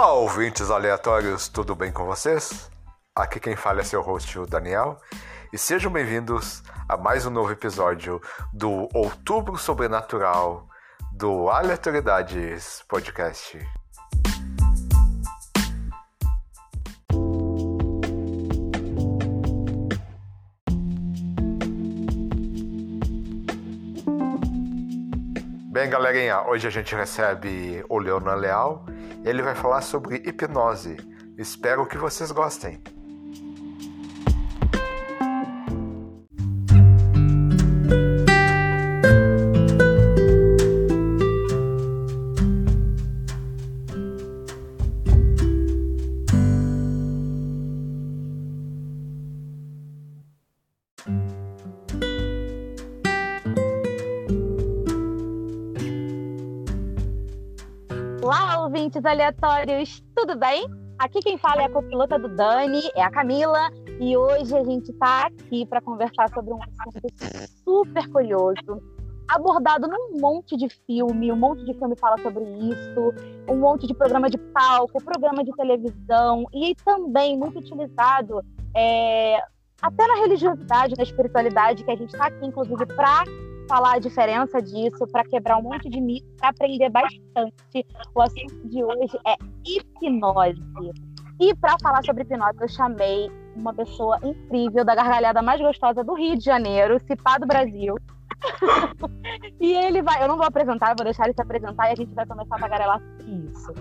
[0.00, 2.70] Olá, ouvintes aleatórios, tudo bem com vocês?
[3.16, 4.96] Aqui quem fala é seu host, o Daniel,
[5.52, 8.22] e sejam bem-vindos a mais um novo episódio
[8.52, 10.68] do Outubro Sobrenatural
[11.10, 13.58] do Aleatoriedades Podcast.
[25.72, 28.86] Bem, galerinha, hoje a gente recebe o Leonan Leal
[29.24, 30.96] ele vai falar sobre hipnose.
[31.36, 32.80] Espero que vocês gostem.
[59.08, 60.66] Aleatórios, tudo bem?
[60.98, 63.70] Aqui quem fala é a copilota do Dani, é a Camila,
[64.00, 67.08] e hoje a gente está aqui para conversar sobre um assunto
[67.64, 68.82] super curioso,
[69.28, 73.14] abordado num monte de filme, um monte de filme fala sobre isso,
[73.48, 78.44] um monte de programa de palco, programa de televisão, e também muito utilizado
[78.76, 79.38] é,
[79.80, 83.24] até na religiosidade, na espiritualidade, que a gente está aqui, inclusive, para
[83.68, 87.86] falar a diferença disso, para quebrar um monte de mito, para aprender bastante.
[88.14, 90.60] O assunto de hoje é hipnose.
[91.38, 96.14] E para falar sobre hipnose, eu chamei uma pessoa incrível, da gargalhada mais gostosa do
[96.14, 97.96] Rio de Janeiro, Cipá do Brasil.
[99.60, 102.14] e ele vai, eu não vou apresentar, vou deixar ele se apresentar e a gente
[102.14, 103.74] vai começar a tagarelar isso.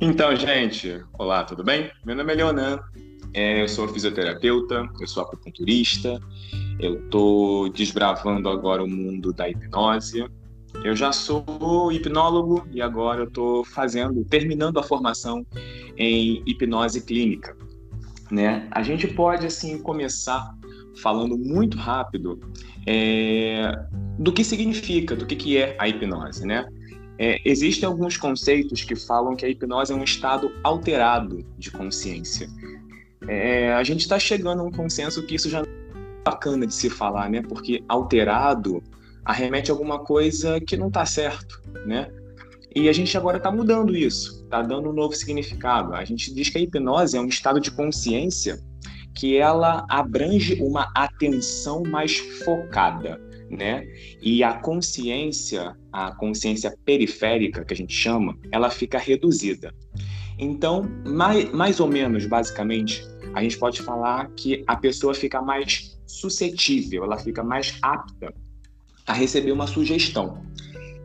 [0.00, 1.90] Então, gente, olá, tudo bem?
[2.04, 2.80] Meu nome é Leonan,
[3.34, 6.20] é, eu sou fisioterapeuta, eu sou acupunturista,
[6.82, 10.26] eu estou desbravando agora o mundo da hipnose.
[10.84, 15.46] Eu já sou hipnólogo e agora eu estou fazendo, terminando a formação
[15.96, 17.56] em hipnose clínica.
[18.30, 18.66] Né?
[18.70, 20.54] A gente pode assim começar
[21.00, 22.40] falando muito rápido
[22.86, 23.72] é,
[24.18, 26.66] do que significa, do que, que é a hipnose, né?
[27.18, 32.48] É, existem alguns conceitos que falam que a hipnose é um estado alterado de consciência
[33.28, 35.62] é, a gente está chegando a um consenso que isso já
[36.24, 37.42] bacana de se falar, né?
[37.42, 38.82] Porque alterado
[39.24, 42.10] arremete a alguma coisa que não está certo, né?
[42.74, 45.94] E a gente agora está mudando isso, está dando um novo significado.
[45.94, 48.58] A gente diz que a hipnose é um estado de consciência
[49.14, 53.86] que ela abrange uma atenção mais focada, né?
[54.22, 59.74] E a consciência, a consciência periférica que a gente chama, ela fica reduzida.
[60.38, 65.91] Então, mais, mais ou menos, basicamente, a gente pode falar que a pessoa fica mais
[66.12, 68.34] suscetível, ela fica mais apta
[69.06, 70.44] a receber uma sugestão.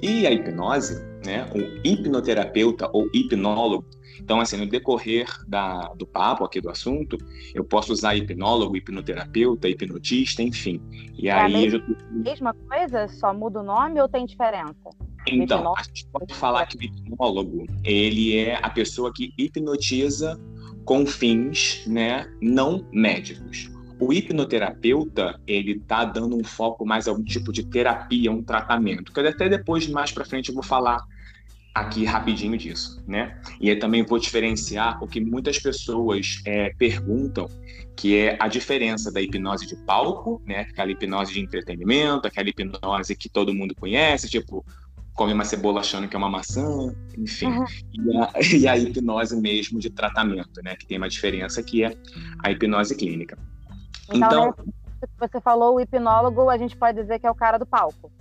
[0.01, 3.85] E a hipnose, né, o hipnoterapeuta ou hipnólogo,
[4.19, 7.17] então, assim, no decorrer da, do papo aqui do assunto,
[7.53, 10.81] eu posso usar hipnólogo, hipnoterapeuta, hipnotista, enfim.
[11.17, 11.55] E é aí.
[11.55, 12.23] A mesma, eu...
[12.23, 13.07] mesma coisa?
[13.07, 14.89] Só muda o nome ou tem diferença?
[15.27, 20.39] Então, a gente pode falar que o hipnólogo, ele é a pessoa que hipnotiza
[20.83, 23.69] com fins né, não médicos.
[23.99, 29.11] O hipnoterapeuta, ele tá dando um foco mais a um tipo de terapia, um tratamento,
[29.11, 31.03] que até depois, mais para frente, eu vou falar
[31.73, 33.39] aqui rapidinho disso, né?
[33.61, 37.47] E aí também vou diferenciar o que muitas pessoas é, perguntam,
[37.95, 40.61] que é a diferença da hipnose de palco, né?
[40.61, 44.65] Aquela hipnose de entretenimento, aquela hipnose que todo mundo conhece, tipo
[45.13, 47.47] come uma cebola achando que é uma maçã, enfim.
[47.47, 47.65] Uhum.
[47.91, 50.75] E, a, e, a, hipnose mesmo de tratamento, né?
[50.75, 51.97] Que tem uma diferença que é
[52.43, 53.37] a hipnose clínica.
[54.09, 57.57] Então, então né, você falou o hipnólogo, a gente pode dizer que é o cara
[57.57, 58.11] do palco.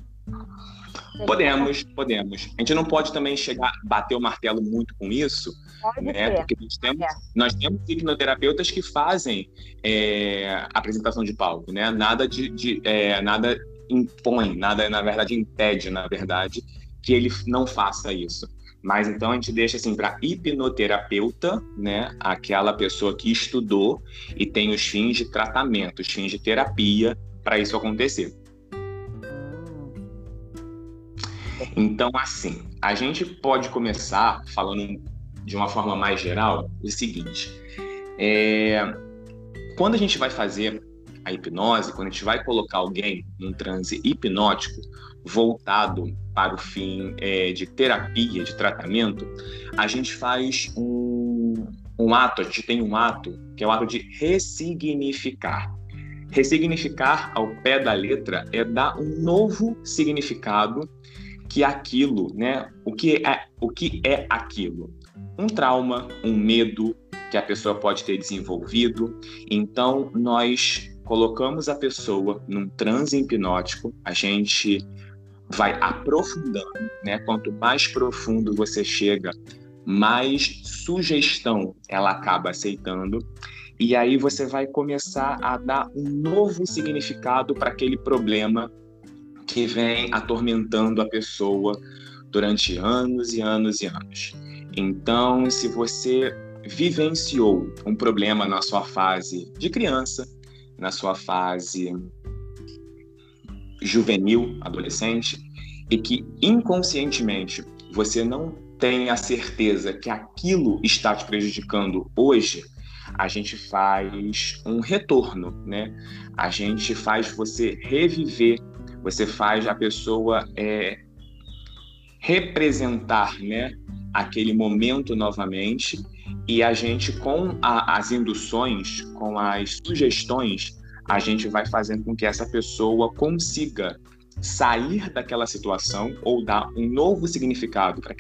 [1.27, 2.51] Podemos, podemos.
[2.59, 6.13] A gente não pode também chegar, bater o martelo muito com isso, pode né?
[6.13, 6.37] Ser.
[6.37, 7.09] Porque nós temos, é.
[7.35, 9.49] nós temos hipnoterapeutas que fazem
[9.83, 11.91] é, apresentação de palco, né?
[11.91, 13.57] Nada de, de é, nada
[13.89, 16.63] impõe, nada na verdade impede, na verdade,
[17.03, 18.47] que ele não faça isso.
[18.87, 24.01] Mas então a gente deixa assim para hipnoterapeuta, né, aquela pessoa que estudou
[24.37, 28.33] e tem os fins de tratamento, os fins de terapia para isso acontecer.
[31.75, 35.03] Então, assim, a gente pode começar falando
[35.45, 37.51] de uma forma mais geral o seguinte:
[38.17, 38.85] é,
[39.77, 40.81] quando a gente vai fazer
[41.25, 44.81] a hipnose, quando a gente vai colocar alguém num transe hipnótico,
[45.27, 49.27] voltado para o fim é, de terapia, de tratamento,
[49.77, 51.55] a gente faz um,
[51.99, 55.75] um ato, a gente tem um ato que é o ato de ressignificar.
[56.31, 60.89] Ressignificar ao pé da letra é dar um novo significado
[61.49, 62.69] que aquilo, né?
[62.85, 64.93] O que é, o que é aquilo?
[65.39, 66.95] Um trauma, um medo
[67.31, 69.19] que a pessoa pode ter desenvolvido.
[69.51, 74.85] Então, nós colocamos a pessoa num transe hipnótico, a gente
[75.51, 77.19] vai aprofundando, né?
[77.21, 79.31] Quanto mais profundo você chega,
[79.85, 83.19] mais sugestão ela acaba aceitando.
[83.79, 88.73] E aí você vai começar a dar um novo significado para aquele problema
[89.47, 91.79] que vem atormentando a pessoa
[92.31, 94.35] durante anos e anos e anos.
[94.77, 96.35] Então, se você
[96.65, 100.27] vivenciou um problema na sua fase de criança,
[100.79, 101.95] na sua fase
[103.87, 105.39] juvenil, adolescente,
[105.91, 112.63] e que inconscientemente você não tem a certeza que aquilo está te prejudicando hoje,
[113.15, 115.95] a gente faz um retorno, né?
[116.37, 118.59] A gente faz você reviver,
[119.03, 120.99] você faz a pessoa é,
[122.19, 123.73] representar, né?
[124.13, 125.99] Aquele momento novamente
[126.49, 130.77] e a gente com a, as induções, com as sugestões,
[131.09, 133.99] a gente vai fazendo com que essa pessoa consiga
[134.41, 138.15] sair daquela situação ou dar um novo significado para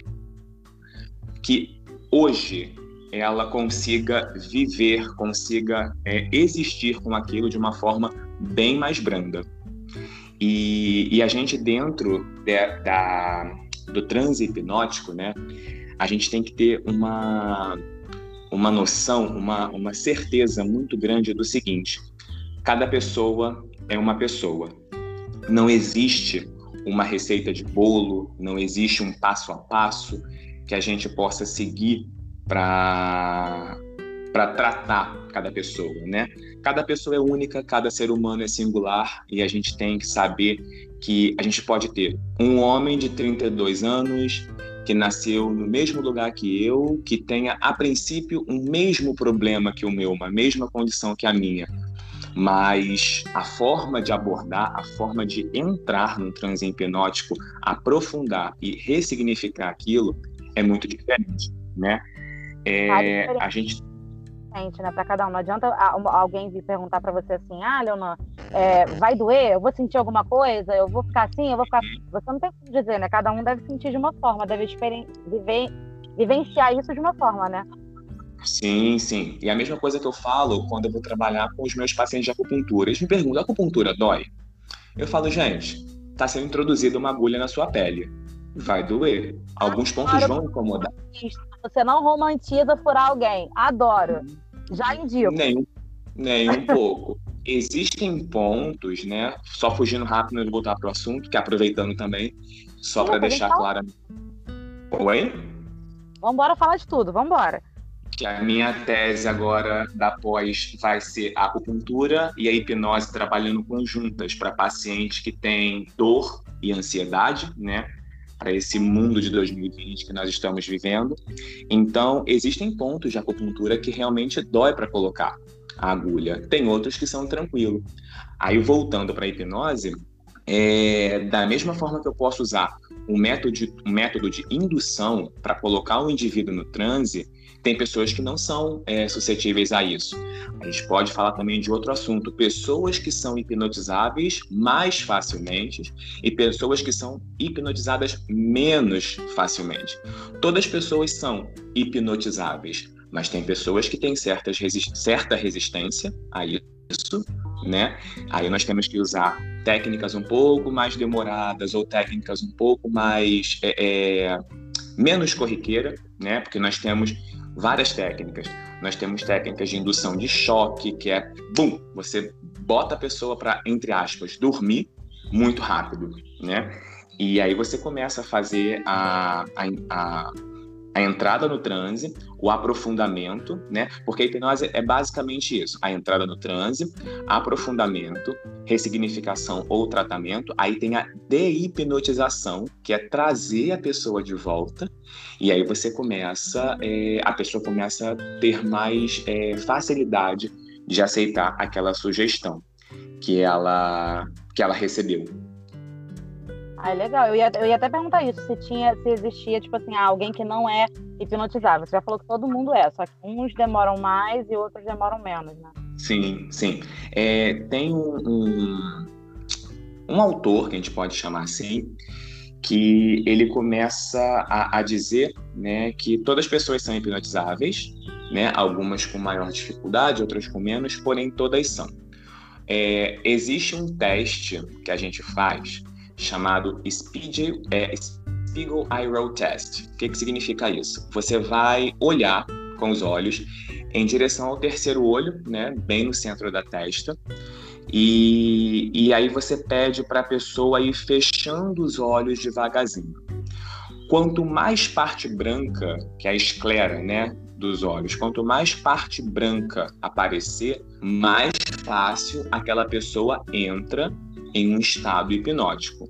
[1.42, 1.80] que
[2.10, 2.74] hoje
[3.12, 9.42] ela consiga viver, consiga é, existir com aquilo de uma forma bem mais branda.
[10.40, 13.54] E, e a gente dentro de, da,
[13.86, 15.32] do transe hipnótico, né,
[15.98, 17.78] a gente tem que ter uma,
[18.50, 22.00] uma noção, uma, uma certeza muito grande do seguinte:
[22.66, 24.68] cada pessoa é uma pessoa.
[25.48, 26.50] Não existe
[26.84, 30.20] uma receita de bolo, não existe um passo a passo
[30.66, 32.08] que a gente possa seguir
[32.44, 33.78] para
[34.32, 36.28] para tratar cada pessoa, né?
[36.62, 40.58] Cada pessoa é única, cada ser humano é singular e a gente tem que saber
[41.00, 44.46] que a gente pode ter um homem de 32 anos
[44.84, 49.86] que nasceu no mesmo lugar que eu, que tenha a princípio um mesmo problema que
[49.86, 51.66] o meu, uma mesma condição que a minha,
[52.36, 59.70] mas a forma de abordar, a forma de entrar num transe hipnótico, aprofundar e ressignificar
[59.70, 60.14] aquilo
[60.54, 61.98] é muito diferente, né?
[62.66, 63.82] É, a gente
[64.82, 65.30] né, para cada um.
[65.30, 65.68] Não adianta
[66.06, 68.16] alguém vir perguntar para você assim, ah, Leonan,
[68.50, 69.52] é, vai doer?
[69.52, 70.74] Eu vou sentir alguma coisa?
[70.74, 71.50] Eu vou ficar assim?
[71.50, 71.80] Eu vou ficar.
[72.10, 73.08] Você não tem como dizer, né?
[73.08, 74.66] Cada um deve sentir de uma forma, deve
[75.26, 75.68] viver,
[76.16, 77.64] vivenciar isso de uma forma, né?
[78.46, 79.38] Sim, sim.
[79.42, 82.26] E a mesma coisa que eu falo quando eu vou trabalhar com os meus pacientes
[82.26, 82.88] de acupuntura.
[82.88, 84.26] Eles me perguntam: acupuntura dói?
[84.96, 88.10] Eu falo, gente, está sendo introduzida uma agulha na sua pele.
[88.54, 89.36] Vai doer.
[89.56, 90.90] Alguns pontos vão incomodar.
[91.62, 93.50] Você não romantiza furar alguém.
[93.54, 94.20] Adoro.
[94.70, 95.32] Já indico.
[95.32, 95.66] Nem,
[96.14, 97.18] nem um pouco.
[97.44, 99.36] Existem pontos, né?
[99.44, 102.34] Só fugindo rápido de voltar para o assunto, que aproveitando também,
[102.78, 103.80] só para deixar claro.
[104.90, 105.32] Oi?
[106.20, 107.62] Vamos embora falar de tudo, vamos embora
[108.16, 113.62] que a minha tese agora da pós vai ser a acupuntura e a hipnose trabalhando
[113.62, 117.86] conjuntas para pacientes que têm dor e ansiedade, né?
[118.38, 121.14] Para esse mundo de 2020 que nós estamos vivendo.
[121.68, 125.36] Então, existem pontos de acupuntura que realmente dói para colocar
[125.76, 126.40] a agulha.
[126.48, 127.84] Tem outros que são tranquilo.
[128.38, 129.94] Aí, voltando para a hipnose,
[130.46, 132.76] é, da mesma forma que eu posso usar
[133.08, 133.52] um método
[133.84, 137.28] um método de indução para colocar o indivíduo no transe,
[137.66, 140.16] tem pessoas que não são é, suscetíveis a isso.
[140.60, 145.92] A gente pode falar também de outro assunto: pessoas que são hipnotizáveis mais facilmente
[146.22, 149.98] e pessoas que são hipnotizadas menos facilmente.
[150.40, 154.58] Todas as pessoas são hipnotizáveis, mas tem pessoas que têm certas
[154.94, 157.26] certa resistência a isso,
[157.64, 157.98] né?
[158.30, 163.58] Aí nós temos que usar técnicas um pouco mais demoradas ou técnicas um pouco mais
[163.60, 164.38] é, é,
[164.96, 166.40] menos corriqueira, né?
[166.40, 167.14] Porque nós temos
[167.54, 168.46] várias técnicas.
[168.82, 173.62] Nós temos técnicas de indução de choque, que é, bum, você bota a pessoa para,
[173.66, 174.90] entre aspas, dormir
[175.32, 176.70] muito rápido, né?
[177.18, 180.32] E aí você começa a fazer a, a, a
[180.96, 183.86] a entrada no transe, o aprofundamento, né?
[184.06, 186.90] Porque a hipnose é basicamente isso: a entrada no transe,
[187.26, 188.34] aprofundamento,
[188.64, 190.54] ressignificação ou tratamento.
[190.56, 194.90] Aí tem a dehipnotização, que é trazer a pessoa de volta,
[195.38, 200.50] e aí você começa, é, a pessoa começa a ter mais é, facilidade
[200.86, 202.62] de aceitar aquela sugestão
[203.20, 205.26] que ela que ela recebeu.
[206.78, 207.28] Ah, legal.
[207.28, 210.44] Eu ia, eu ia até perguntar isso, se tinha, se existia, tipo assim, alguém que
[210.44, 210.86] não é
[211.20, 211.86] hipnotizável.
[211.86, 215.18] Você já falou que todo mundo é, só que uns demoram mais e outros demoram
[215.18, 215.70] menos, né?
[215.96, 216.82] Sim, sim.
[217.12, 219.06] É, tem um, um,
[220.08, 221.96] um autor, que a gente pode chamar assim,
[222.60, 227.94] que ele começa a, a dizer né, que todas as pessoas são hipnotizáveis,
[228.30, 231.88] né, algumas com maior dificuldade, outras com menos, porém todas são.
[232.66, 235.84] É, existe um teste que a gente faz
[236.16, 239.86] chamado Spiegel, é, Spiegel Eye Roll Test.
[239.86, 241.08] O que, que significa isso?
[241.12, 242.46] Você vai olhar
[242.78, 243.44] com os olhos
[243.92, 247.16] em direção ao terceiro olho, né, bem no centro da testa,
[247.92, 253.14] e, e aí você pede para a pessoa ir fechando os olhos devagarzinho.
[254.08, 259.86] Quanto mais parte branca, que é a esclera, né, dos olhos, quanto mais parte branca
[260.02, 261.52] aparecer, mais
[261.84, 264.12] fácil aquela pessoa entra
[264.56, 266.08] em um estado hipnótico.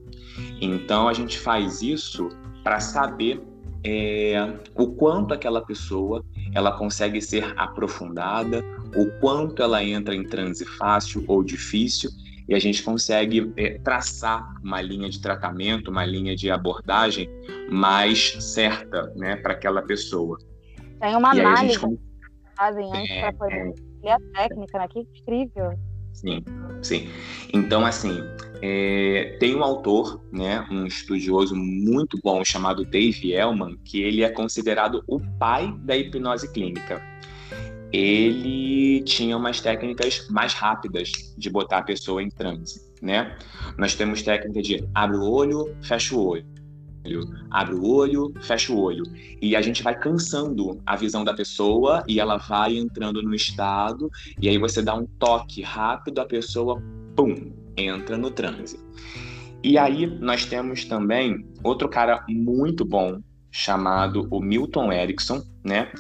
[0.61, 2.29] Então a gente faz isso
[2.63, 3.43] para saber
[3.85, 6.25] é, o quanto aquela pessoa
[6.55, 12.11] ela consegue ser aprofundada, o quanto ela entra em transe fácil ou difícil,
[12.49, 17.29] e a gente consegue é, traçar uma linha de tratamento, uma linha de abordagem
[17.69, 20.39] mais certa né, para aquela pessoa.
[21.01, 21.87] Tem uma e análise gente...
[21.89, 23.75] que fazem antes é, para poder
[24.05, 24.13] é...
[24.13, 24.89] a técnica, né?
[24.89, 25.73] Que incrível.
[26.17, 26.43] Sim,
[26.83, 27.09] sim.
[27.53, 28.23] Então, assim,
[28.63, 34.31] é, tem um autor, né, um estudioso muito bom chamado Dave Elman, que ele é
[34.31, 37.03] considerado o pai da hipnose clínica.
[37.93, 43.37] Ele tinha umas técnicas mais rápidas de botar a pessoa em transe, né?
[43.79, 46.56] Nós temos técnica de abre o olho, fecha o olho
[47.51, 49.05] abre o olho, fecha o olho.
[49.41, 54.11] E a gente vai cansando a visão da pessoa e ela vai entrando no estado,
[54.41, 56.83] e aí você dá um toque rápido, a pessoa,
[57.15, 58.79] pum, entra no transe.
[59.63, 63.21] E aí nós temos também outro cara muito bom,
[63.51, 65.91] chamado o Milton Erickson, né?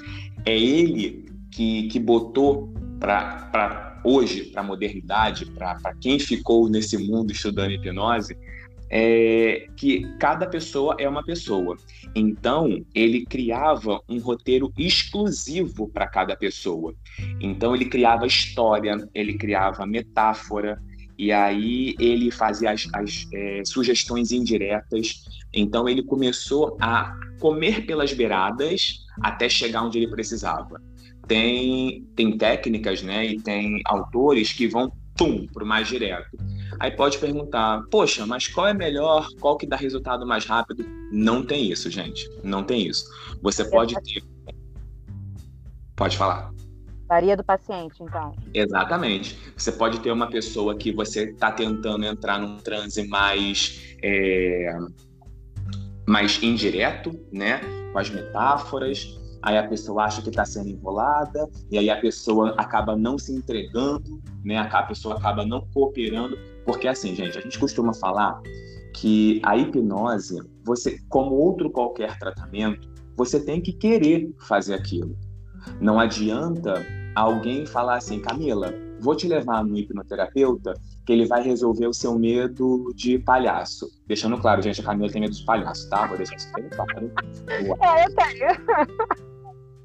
[0.44, 7.32] É ele que, que botou para hoje, para a modernidade, para quem ficou nesse mundo
[7.32, 8.36] estudando hipnose,
[8.90, 11.76] é que cada pessoa é uma pessoa.
[12.14, 16.94] Então, ele criava um roteiro exclusivo para cada pessoa.
[17.40, 20.80] Então, ele criava história, ele criava metáfora,
[21.18, 25.24] e aí ele fazia as, as é, sugestões indiretas.
[25.52, 30.80] Então, ele começou a comer pelas beiradas até chegar onde ele precisava.
[31.26, 34.92] Tem, tem técnicas né, e tem autores que vão
[35.52, 36.36] para o mais direto.
[36.78, 39.28] Aí pode perguntar, poxa, mas qual é melhor?
[39.40, 40.84] Qual que dá resultado mais rápido?
[41.10, 42.28] Não tem isso, gente.
[42.42, 43.04] Não tem isso.
[43.42, 44.22] Você pode ter.
[45.94, 46.52] Pode falar.
[47.08, 48.34] Varia do paciente, então.
[48.52, 49.38] Exatamente.
[49.56, 54.76] Você pode ter uma pessoa que você está tentando entrar num transe mais, é,
[56.06, 57.60] mais indireto, né?
[57.92, 59.16] Com as metáforas
[59.46, 63.32] aí a pessoa acha que está sendo enrolada, e aí a pessoa acaba não se
[63.32, 64.58] entregando, né?
[64.58, 68.42] A pessoa acaba não cooperando, porque assim, gente, a gente costuma falar
[68.92, 75.16] que a hipnose, você, como outro qualquer tratamento, você tem que querer fazer aquilo.
[75.80, 81.86] Não adianta alguém falar assim, Camila, vou te levar no hipnoterapeuta que ele vai resolver
[81.86, 83.88] o seu medo de palhaço.
[84.06, 86.06] Deixando claro, gente, a Camila tem medo de palhaço, tá?
[86.06, 87.12] Vou deixar isso bem claro.
[87.48, 88.96] É, eu tenho.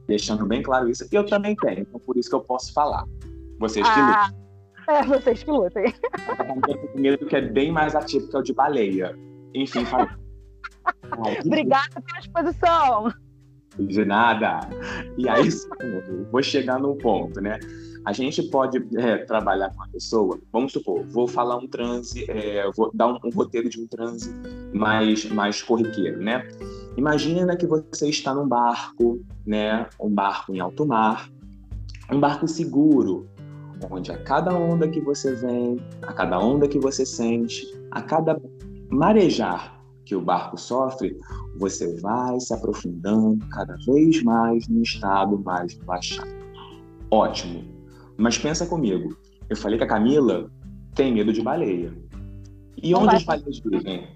[0.08, 1.08] Deixando bem claro isso.
[1.12, 3.06] E eu também tenho, então por isso que eu posso falar.
[3.60, 4.42] Vocês que ah, lutem.
[4.88, 5.94] É, vocês que lutem.
[6.96, 9.18] Eu medo que é bem mais atípico que é o de baleia.
[9.54, 10.18] Enfim, fala.
[11.46, 13.14] Obrigada pela exposição.
[13.78, 14.60] De nada.
[15.18, 15.50] E aí,
[16.32, 17.60] vou chegar num ponto, né?
[18.04, 22.70] A gente pode é, trabalhar com a pessoa, vamos supor, vou falar um transe, é,
[22.76, 24.34] vou dar um, um, roteiro de um transe
[24.74, 26.48] mais, mais corriqueiro, né?
[26.98, 29.88] Imagina que você está num barco, né?
[30.00, 31.30] Um barco em alto mar,
[32.12, 33.30] um barco seguro,
[33.90, 38.40] onde a cada onda que você vem, a cada onda que você sente, a cada
[38.90, 41.18] marejar que o barco sofre,
[41.58, 46.30] você vai se aprofundando cada vez mais no estado mais relaxado.
[47.10, 47.64] Ótimo.
[48.18, 49.16] Mas pensa comigo,
[49.50, 50.50] eu falei que a Camila
[50.96, 51.94] tem medo de baleia.
[52.82, 54.08] E onde as baleias vivem?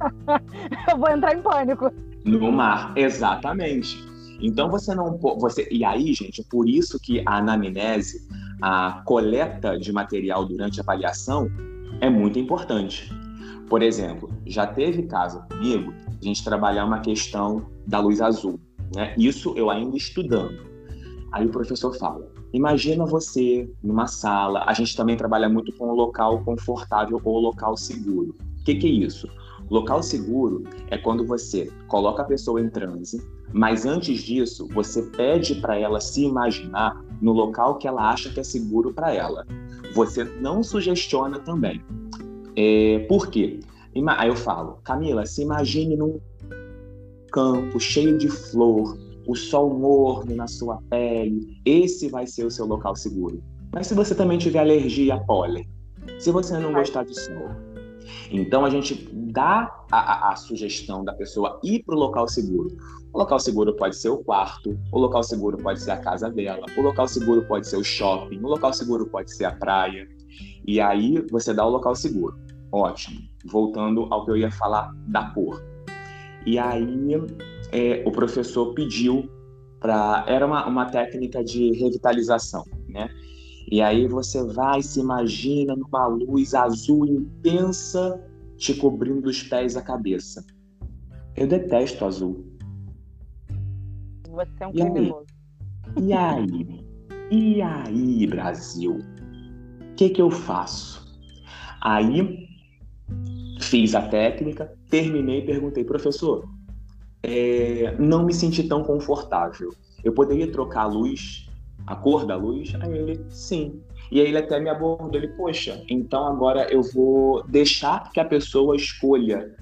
[0.90, 1.90] eu vou entrar em pânico.
[2.24, 4.06] No mar, exatamente.
[4.40, 8.26] Então você não você e aí, gente, por isso que a anamnese,
[8.60, 11.50] a coleta de material durante a avaliação
[12.00, 13.12] é muito importante.
[13.68, 18.58] Por exemplo, já teve caso comigo a gente trabalhar uma questão da luz azul,
[18.94, 19.14] né?
[19.16, 20.66] Isso eu ainda estudando.
[21.32, 25.94] Aí o professor fala: Imagina você numa sala, a gente também trabalha muito com o
[25.94, 28.34] local confortável ou local seguro.
[28.60, 29.28] O que, que é isso?
[29.70, 33.22] Local seguro é quando você coloca a pessoa em transe,
[33.52, 38.40] mas antes disso, você pede para ela se imaginar no local que ela acha que
[38.40, 39.46] é seguro para ela.
[39.94, 41.82] Você não sugestiona também.
[42.56, 43.60] É, por quê?
[44.16, 46.20] Aí eu falo, Camila, se imagine num
[47.32, 48.96] campo cheio de flor,
[49.26, 53.42] o sol morno na sua pele, esse vai ser o seu local seguro.
[53.72, 55.68] Mas se você também tiver alergia a pólen,
[56.18, 57.50] se você não gostar de sol,
[58.30, 62.76] então a gente dá a, a, a sugestão da pessoa ir para o local seguro.
[63.12, 66.66] O local seguro pode ser o quarto, o local seguro pode ser a casa dela,
[66.76, 70.06] o local seguro pode ser o shopping, o local seguro pode ser a praia.
[70.66, 72.38] E aí você dá o local seguro.
[72.70, 73.20] Ótimo.
[73.46, 75.62] Voltando ao que eu ia falar da cor.
[76.44, 77.14] E aí
[77.72, 79.28] é, o professor pediu
[79.80, 80.24] para.
[80.26, 83.08] Era uma, uma técnica de revitalização, né?
[83.70, 88.18] E aí você vai se imagina numa luz azul intensa
[88.56, 90.44] te cobrindo dos pés à cabeça.
[91.36, 92.44] Eu detesto azul.
[94.28, 95.26] Você é um e criminoso.
[95.96, 96.04] Aí?
[96.04, 96.88] E aí?
[97.30, 98.98] E aí, Brasil?
[99.92, 101.06] O que, que eu faço?
[101.82, 102.48] Aí
[103.60, 106.48] fiz a técnica, terminei e perguntei, professor,
[107.22, 109.74] é, não me senti tão confortável.
[110.02, 111.47] Eu poderia trocar a luz,
[111.88, 112.74] a cor da luz?
[112.80, 113.80] Aí ele, sim.
[114.10, 118.24] E aí ele até me abordou, ele, poxa, então agora eu vou deixar que a
[118.24, 119.54] pessoa escolha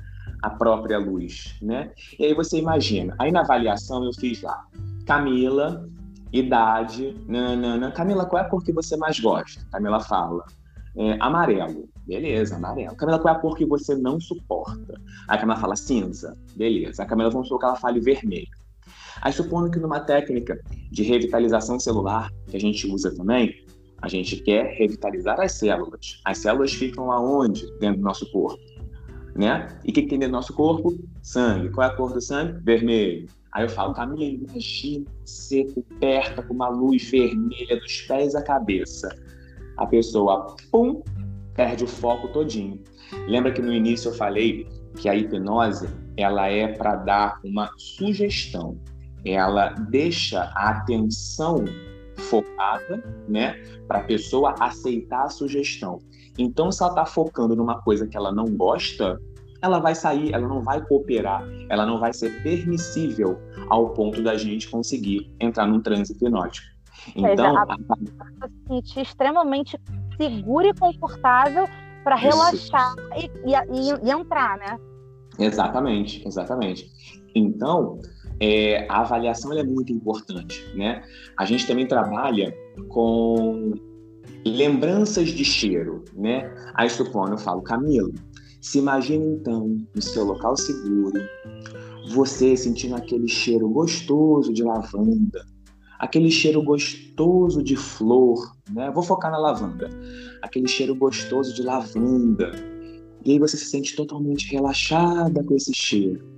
[0.43, 1.91] a própria luz, né?
[2.19, 4.65] E aí você imagina, aí na avaliação eu fiz lá,
[5.05, 5.89] Camila,
[6.33, 7.91] idade, nanana.
[7.91, 9.65] Camila, qual é a cor que você mais gosta?
[9.71, 10.45] Camila fala,
[10.97, 11.89] é, amarelo.
[12.07, 12.97] Beleza, amarelo.
[12.97, 14.95] Camila, qual é a cor que você não suporta?
[15.29, 16.37] Aí a Camila fala cinza.
[16.55, 17.03] Beleza.
[17.03, 18.49] A Camila, vamos supor que ela fale vermelho.
[19.23, 23.65] Aí supondo que numa técnica de revitalização celular, que a gente usa também,
[24.03, 26.21] a gente quer revitalizar as células.
[26.25, 28.61] As células ficam aonde dentro do nosso corpo?
[29.35, 29.67] Né?
[29.85, 30.97] E o que, que tem dentro do nosso corpo?
[31.23, 31.71] Sangue.
[31.71, 32.59] Qual é a cor do sangue?
[32.63, 33.27] Vermelho.
[33.53, 39.09] Aí eu falo, Camila, imagina você coberta com uma luz vermelha dos pés à cabeça.
[39.79, 41.03] A pessoa, pum,
[41.55, 42.83] perde o foco todinho.
[43.27, 48.79] Lembra que no início eu falei que a hipnose ela é para dar uma sugestão.
[49.27, 51.65] Ela deixa a atenção
[52.17, 55.99] focada, né, para a pessoa aceitar a sugestão.
[56.39, 59.19] Então, se ela está focando numa coisa que ela não gosta,
[59.61, 64.37] ela vai sair, ela não vai cooperar, ela não vai ser permissível ao ponto da
[64.37, 66.67] gente conseguir entrar num transe hipnótico.
[67.15, 69.81] Então, a pessoa se sentir extremamente
[70.17, 71.67] segura e confortável
[72.03, 74.79] para relaxar e, e, e, entrar, né?
[75.39, 76.91] Exatamente, exatamente.
[77.35, 78.01] Então,
[78.41, 81.03] é, a avaliação é muito importante, né?
[81.37, 82.55] A gente também trabalha
[82.89, 83.73] com
[84.45, 86.53] lembranças de cheiro, né?
[86.75, 88.13] Aí supondo, eu falo, Camilo,
[88.61, 91.21] se imagina então no seu local seguro,
[92.11, 95.45] você sentindo aquele cheiro gostoso de lavanda,
[95.99, 98.91] aquele cheiro gostoso de flor, né?
[98.91, 99.89] Vou focar na lavanda.
[100.43, 102.53] Aquele cheiro gostoso de lavanda.
[103.25, 106.36] E aí você se sente totalmente relaxada com esse cheiro.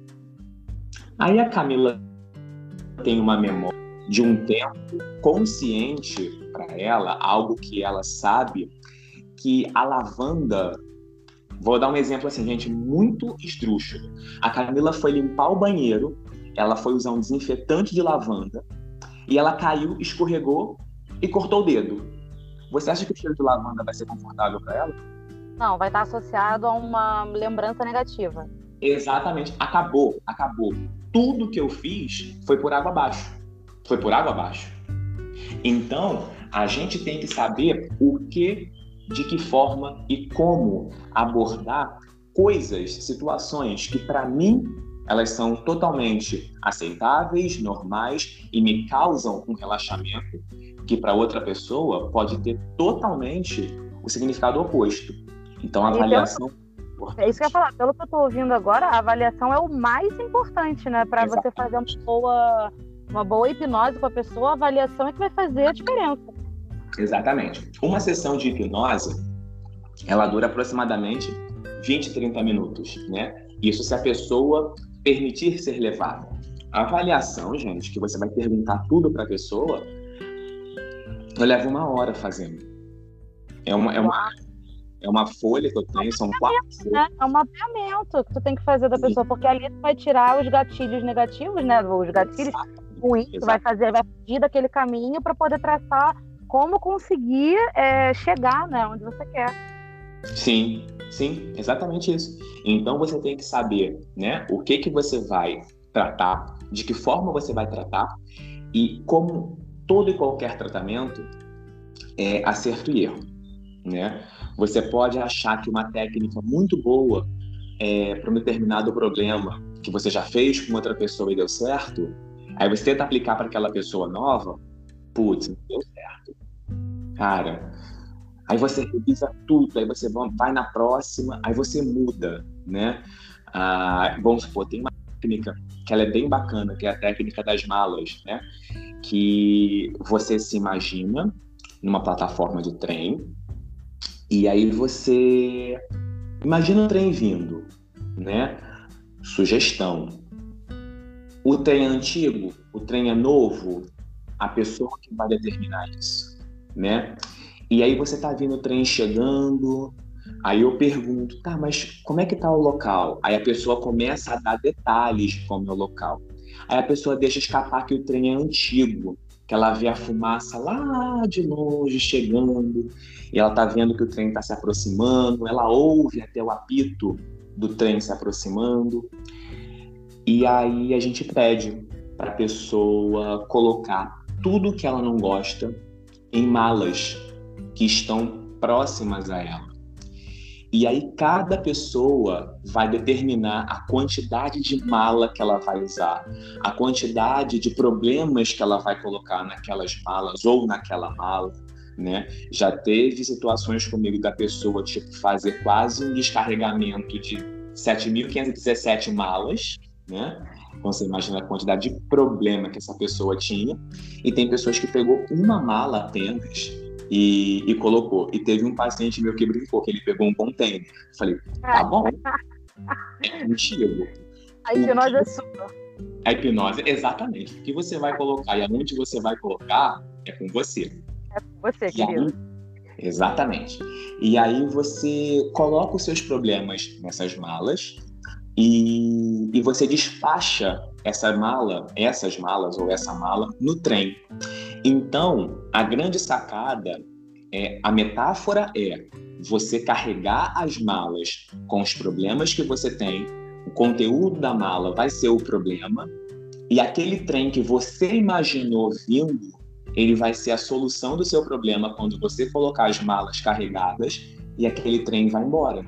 [1.18, 2.00] Aí a Camila
[3.02, 3.78] tem uma memória
[4.09, 8.70] de um tempo consciente para ela, algo que ela sabe
[9.37, 10.72] que a lavanda
[11.61, 14.09] Vou dar um exemplo assim, gente, muito esdrúxulo.
[14.40, 16.16] A Camila foi limpar o banheiro,
[16.57, 18.64] ela foi usar um desinfetante de lavanda,
[19.26, 20.78] e ela caiu, escorregou
[21.20, 22.07] e cortou o dedo.
[22.70, 24.94] Você acha que o cheiro de lavanda vai ser confortável para ela?
[25.57, 28.48] Não, vai estar associado a uma lembrança negativa.
[28.81, 29.52] Exatamente.
[29.59, 30.72] Acabou, acabou.
[31.18, 33.28] Tudo que eu fiz foi por água abaixo.
[33.85, 34.72] Foi por água abaixo.
[35.64, 38.70] Então, a gente tem que saber o que,
[39.09, 41.98] de que forma e como abordar
[42.33, 44.62] coisas, situações que para mim
[45.09, 50.38] elas são totalmente aceitáveis, normais e me causam um relaxamento
[50.87, 55.12] que para outra pessoa pode ter totalmente o significado oposto.
[55.64, 56.48] Então a avaliação
[57.16, 57.72] é isso que eu ia falar.
[57.74, 61.04] Pelo que eu estou ouvindo agora, a avaliação é o mais importante, né?
[61.04, 62.72] Para você fazer uma boa,
[63.11, 66.22] uma boa hipnose com a pessoa, a avaliação é que vai fazer a diferença.
[66.98, 67.70] Exatamente.
[67.82, 69.14] Uma sessão de hipnose,
[70.06, 71.30] ela dura aproximadamente
[71.84, 73.34] 20, 30 minutos, né?
[73.62, 76.28] Isso se a pessoa permitir ser levada.
[76.72, 79.82] A avaliação, gente, que você vai perguntar tudo para a pessoa,
[81.38, 82.66] eu levo uma hora fazendo.
[83.64, 84.30] É uma, é uma,
[85.00, 86.90] é uma folha que eu tenho, são quatro.
[86.90, 87.06] Né?
[87.20, 90.40] É um mapeamento que tu tem que fazer da pessoa, porque ali tu vai tirar
[90.40, 91.82] os gatilhos negativos, né?
[91.82, 92.54] Os gatilhos
[93.00, 96.16] ruins, tu vai fazer, vai fugir daquele caminho para poder traçar
[96.48, 99.50] como conseguir é, chegar, né, onde você quer.
[100.24, 102.38] Sim, sim, exatamente isso.
[102.64, 105.61] Então você tem que saber, né, o que que você vai
[105.92, 108.08] tratar, de que forma você vai tratar
[108.74, 111.22] e como todo e qualquer tratamento
[112.16, 113.20] é acerto e erro,
[113.85, 114.23] né?
[114.57, 117.27] Você pode achar que uma técnica muito boa
[117.81, 122.12] é, para um determinado problema que você já fez com outra pessoa e deu certo,
[122.57, 124.59] aí você tenta aplicar para aquela pessoa nova,
[125.14, 126.37] putz, não deu certo.
[127.17, 127.73] Cara,
[128.49, 133.03] aí você revisa tudo, aí você vai na próxima, aí você muda, né?
[133.53, 135.55] Ah, vamos supor, tem uma técnica
[135.87, 138.41] que ela é bem bacana, que é a técnica das malas, né?
[139.03, 141.33] Que você se imagina
[141.83, 143.35] numa plataforma de trem
[144.31, 145.79] e aí você
[146.45, 147.64] imagina o trem vindo,
[148.17, 148.59] né?
[149.23, 150.09] Sugestão.
[151.43, 153.87] O trem é antigo, o trem é novo,
[154.38, 156.38] a pessoa que vai determinar isso,
[156.77, 157.17] né?
[157.71, 159.95] E aí você tá vendo o trem chegando,
[160.45, 163.19] aí eu pergunto, tá, mas como é que tá o local?
[163.23, 166.21] Aí a pessoa começa a dar detalhes de como é o local.
[166.69, 169.17] Aí a pessoa deixa escapar que o trem é antigo,
[169.48, 172.88] que ela vê a fumaça lá de longe chegando,
[173.32, 177.16] e ela tá vendo que o trem está se aproximando, ela ouve até o apito
[177.56, 179.08] do trem se aproximando.
[180.26, 181.82] E aí a gente pede
[182.18, 185.74] para a pessoa colocar tudo que ela não gosta
[186.30, 187.16] em malas
[187.74, 189.67] que estão próximas a ela.
[190.70, 196.26] E aí cada pessoa vai determinar a quantidade de mala que ela vai usar,
[196.62, 201.52] a quantidade de problemas que ela vai colocar naquelas malas ou naquela mala,
[201.96, 202.28] né?
[202.52, 207.37] Já teve situações comigo da pessoa tipo fazer quase um descarregamento de
[207.74, 209.76] 7.517 malas,
[210.07, 210.38] né?
[210.76, 213.78] Então você imagina a quantidade de problema que essa pessoa tinha.
[214.22, 216.70] E tem pessoas que pegou uma mala apenas
[217.11, 218.29] e, e, colocou.
[218.33, 220.87] E teve um paciente meu que brincou, que ele pegou um container.
[221.16, 222.05] Falei, tá bom.
[223.25, 224.07] É contigo.
[224.64, 225.66] A hipnose é sua.
[226.25, 227.55] A hipnose, exatamente.
[227.55, 230.92] O que você vai colocar e aonde você vai colocar é com você.
[231.35, 232.27] É com você, e querido.
[232.27, 233.79] Aí, exatamente.
[234.21, 237.97] E aí você coloca os seus problemas nessas malas
[238.57, 244.16] e, e você despacha essa mala, essas malas ou essa mala no trem.
[244.90, 247.05] Então, a grande sacada
[247.53, 249.05] é a metáfora é
[249.46, 253.27] você carregar as malas com os problemas que você tem,
[253.66, 256.09] o conteúdo da mala vai ser o problema
[256.70, 259.53] e aquele trem que você imaginou vindo,
[259.94, 264.66] ele vai ser a solução do seu problema quando você colocar as malas carregadas e
[264.66, 265.85] aquele trem vai embora.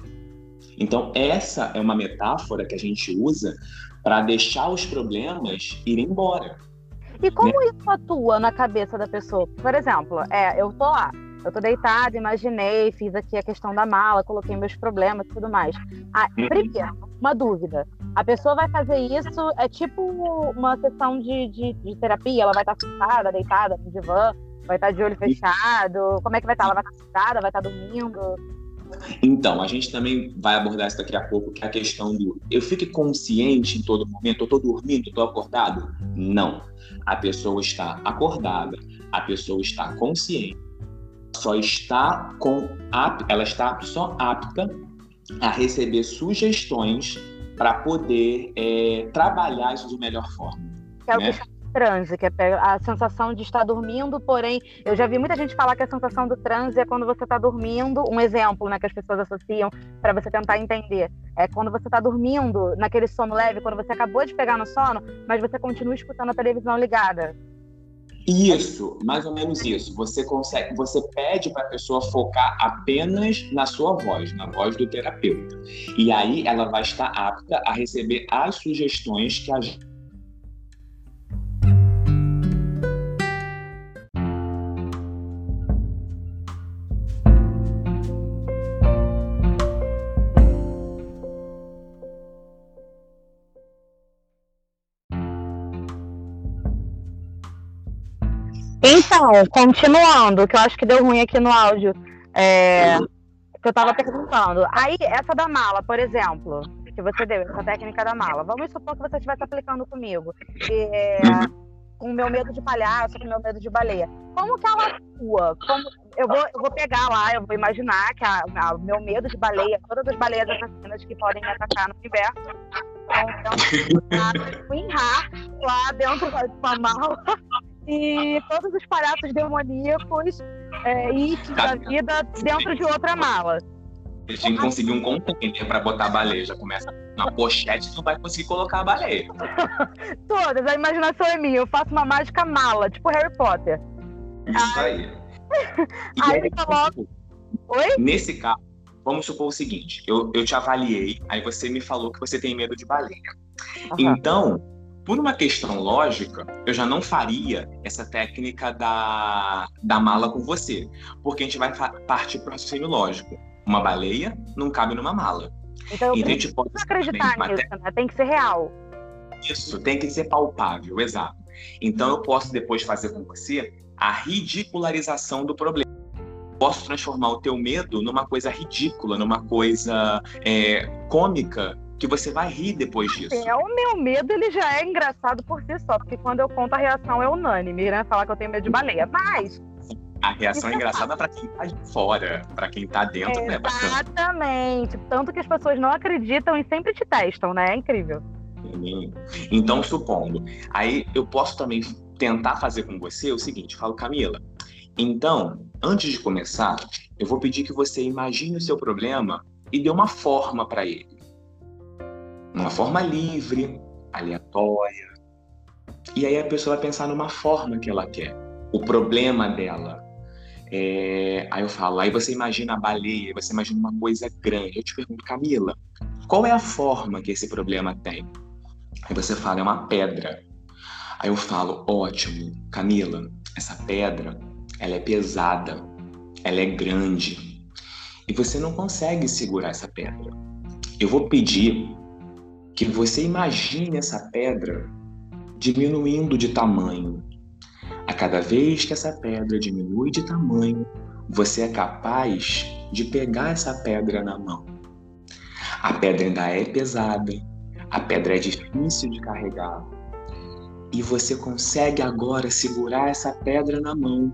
[0.77, 3.57] Então, essa é uma metáfora que a gente usa
[4.05, 6.59] para deixar os problemas irem embora.
[7.23, 7.67] E como né?
[7.67, 9.47] isso atua na cabeça da pessoa?
[9.61, 11.11] Por exemplo, é, eu tô lá,
[11.45, 15.49] eu tô deitada, imaginei, fiz aqui a questão da mala, coloquei meus problemas e tudo
[15.49, 15.75] mais.
[16.15, 16.49] Ah, uhum.
[16.49, 17.87] primeiro, uma dúvida.
[18.15, 19.29] A pessoa vai fazer isso,
[19.59, 20.03] é tipo
[20.57, 24.33] uma sessão de, de, de terapia, ela vai estar sentada, deitada no divã,
[24.67, 26.65] vai estar de olho fechado, como é que vai estar?
[26.65, 28.37] Ela vai estar sentada, vai estar dormindo?
[29.23, 32.41] Então, a gente também vai abordar isso daqui a pouco, que é a questão do
[32.51, 35.95] eu fique consciente em todo momento, eu estou dormindo, estou acordado?
[36.17, 36.63] Não.
[37.07, 38.77] A pessoa está acordada,
[39.13, 40.57] a pessoa está consciente,
[41.37, 42.69] só está com
[43.29, 44.69] ela está só apta
[45.41, 47.19] a receber sugestões
[47.57, 50.61] para poder é, trabalhar isso de melhor forma.
[51.07, 51.31] É né?
[51.31, 55.37] o que transe, que é a sensação de estar dormindo, porém, eu já vi muita
[55.37, 58.79] gente falar que a sensação do transe é quando você está dormindo, um exemplo né,
[58.79, 61.11] que as pessoas associam para você tentar entender.
[61.37, 65.03] É quando você está dormindo, naquele sono leve, quando você acabou de pegar no sono,
[65.27, 67.35] mas você continua escutando a televisão ligada.
[68.27, 69.95] Isso, mais ou menos isso.
[69.97, 74.87] Você consegue, você pede para a pessoa focar apenas na sua voz, na voz do
[74.87, 75.61] terapeuta.
[75.97, 79.61] E aí ela vai estar apta a receber as sugestões que a
[98.83, 101.93] Então, continuando, que eu acho que deu ruim aqui no áudio,
[102.35, 104.67] é, que eu estava perguntando.
[104.73, 106.63] Aí, essa da mala, por exemplo,
[106.95, 110.35] que você deu, essa técnica da mala, vamos supor que você estivesse aplicando comigo.
[110.71, 111.21] É,
[111.99, 114.09] com o meu medo de palhaço, com o meu medo de baleia.
[114.35, 115.57] Como que ela atua?
[115.67, 115.85] Como,
[116.17, 118.25] eu, vou, eu vou pegar lá, eu vou imaginar que
[118.75, 122.81] o meu medo de baleia, todas as baleias assassinas que podem me atacar no universo,
[123.11, 123.53] então,
[124.69, 124.87] vão
[125.61, 127.23] lá dentro da mala
[127.87, 130.39] e todos os palhaços demoníacos
[130.85, 133.59] é, itens da vida dentro de outra mala.
[134.29, 136.45] A gente conseguir um container para botar a baleia.
[136.45, 139.29] Já começa na pochete, não vai conseguir colocar a baleia.
[140.29, 141.59] Todas, a imaginação é minha.
[141.59, 143.81] Eu faço uma mágica mala, tipo Harry Potter.
[144.47, 145.11] Isso aí.
[146.23, 147.01] aí ele coloca.
[147.69, 147.97] Oi?
[147.99, 148.63] Nesse caso,
[149.05, 152.55] vamos supor o seguinte: eu, eu te avaliei, aí você me falou que você tem
[152.55, 153.21] medo de baleia.
[153.91, 153.97] Aham.
[153.99, 160.41] Então, por uma questão lógica, eu já não faria essa técnica da, da mala com
[160.41, 160.89] você,
[161.23, 161.73] porque a gente vai
[162.07, 163.37] partir para o raciocínio lógico.
[163.67, 165.53] Uma baleia não cabe numa mala.
[165.93, 167.93] Então eu Então a gente pode acreditar nisso, né?
[167.95, 168.71] Tem que ser real.
[169.43, 171.37] Isso, tem que ser palpável, exato.
[171.81, 175.91] Então eu posso depois fazer com você a ridicularização do problema.
[176.59, 182.49] Posso transformar o teu medo numa coisa ridícula, numa coisa é, cômica, que você vai
[182.49, 183.35] rir depois disso.
[183.47, 186.73] É, o meu medo ele já é engraçado por si só, porque quando eu conto
[186.73, 188.03] a reação é unânime, né?
[188.05, 189.07] Falar que eu tenho medo de baleia.
[189.07, 189.63] Mas,
[190.23, 193.85] A reação é engraçada para quem tá de fora, para quem tá dentro, é bacana.
[193.85, 194.99] exatamente.
[195.11, 197.75] Tanto que as pessoas não acreditam e sempre te testam, né?
[197.75, 198.23] É incrível.
[199.51, 201.83] Então, supondo, aí eu posso também
[202.19, 204.41] tentar fazer com você o seguinte, falo, Camila,
[204.97, 206.77] então, antes de começar,
[207.19, 211.20] eu vou pedir que você imagine o seu problema e dê uma forma para ele.
[212.55, 213.81] Uma forma livre,
[214.13, 215.11] aleatória.
[216.17, 218.35] E aí a pessoa vai pensar numa forma que ela quer,
[218.73, 220.03] o problema dela.
[220.73, 224.79] É, Aí eu falo, aí você imagina a baleia, você imagina uma coisa grande.
[224.79, 225.77] Eu te pergunto, Camila,
[226.29, 228.25] qual é a forma que esse problema tem?
[229.03, 230.43] Aí você fala, é uma pedra.
[231.19, 234.39] Aí eu falo, ótimo, Camila, essa pedra,
[234.79, 235.83] ela é pesada,
[236.45, 237.69] ela é grande.
[238.29, 240.31] E você não consegue segurar essa pedra.
[241.01, 241.89] Eu vou pedir
[242.81, 244.89] que você imagine essa pedra
[245.59, 247.23] diminuindo de tamanho.
[248.07, 250.87] A cada vez que essa pedra diminui de tamanho,
[251.29, 254.65] você é capaz de pegar essa pedra na mão.
[255.83, 257.31] A pedra ainda é pesada,
[257.91, 259.87] a pedra é difícil de carregar.
[260.91, 264.33] E você consegue agora segurar essa pedra na mão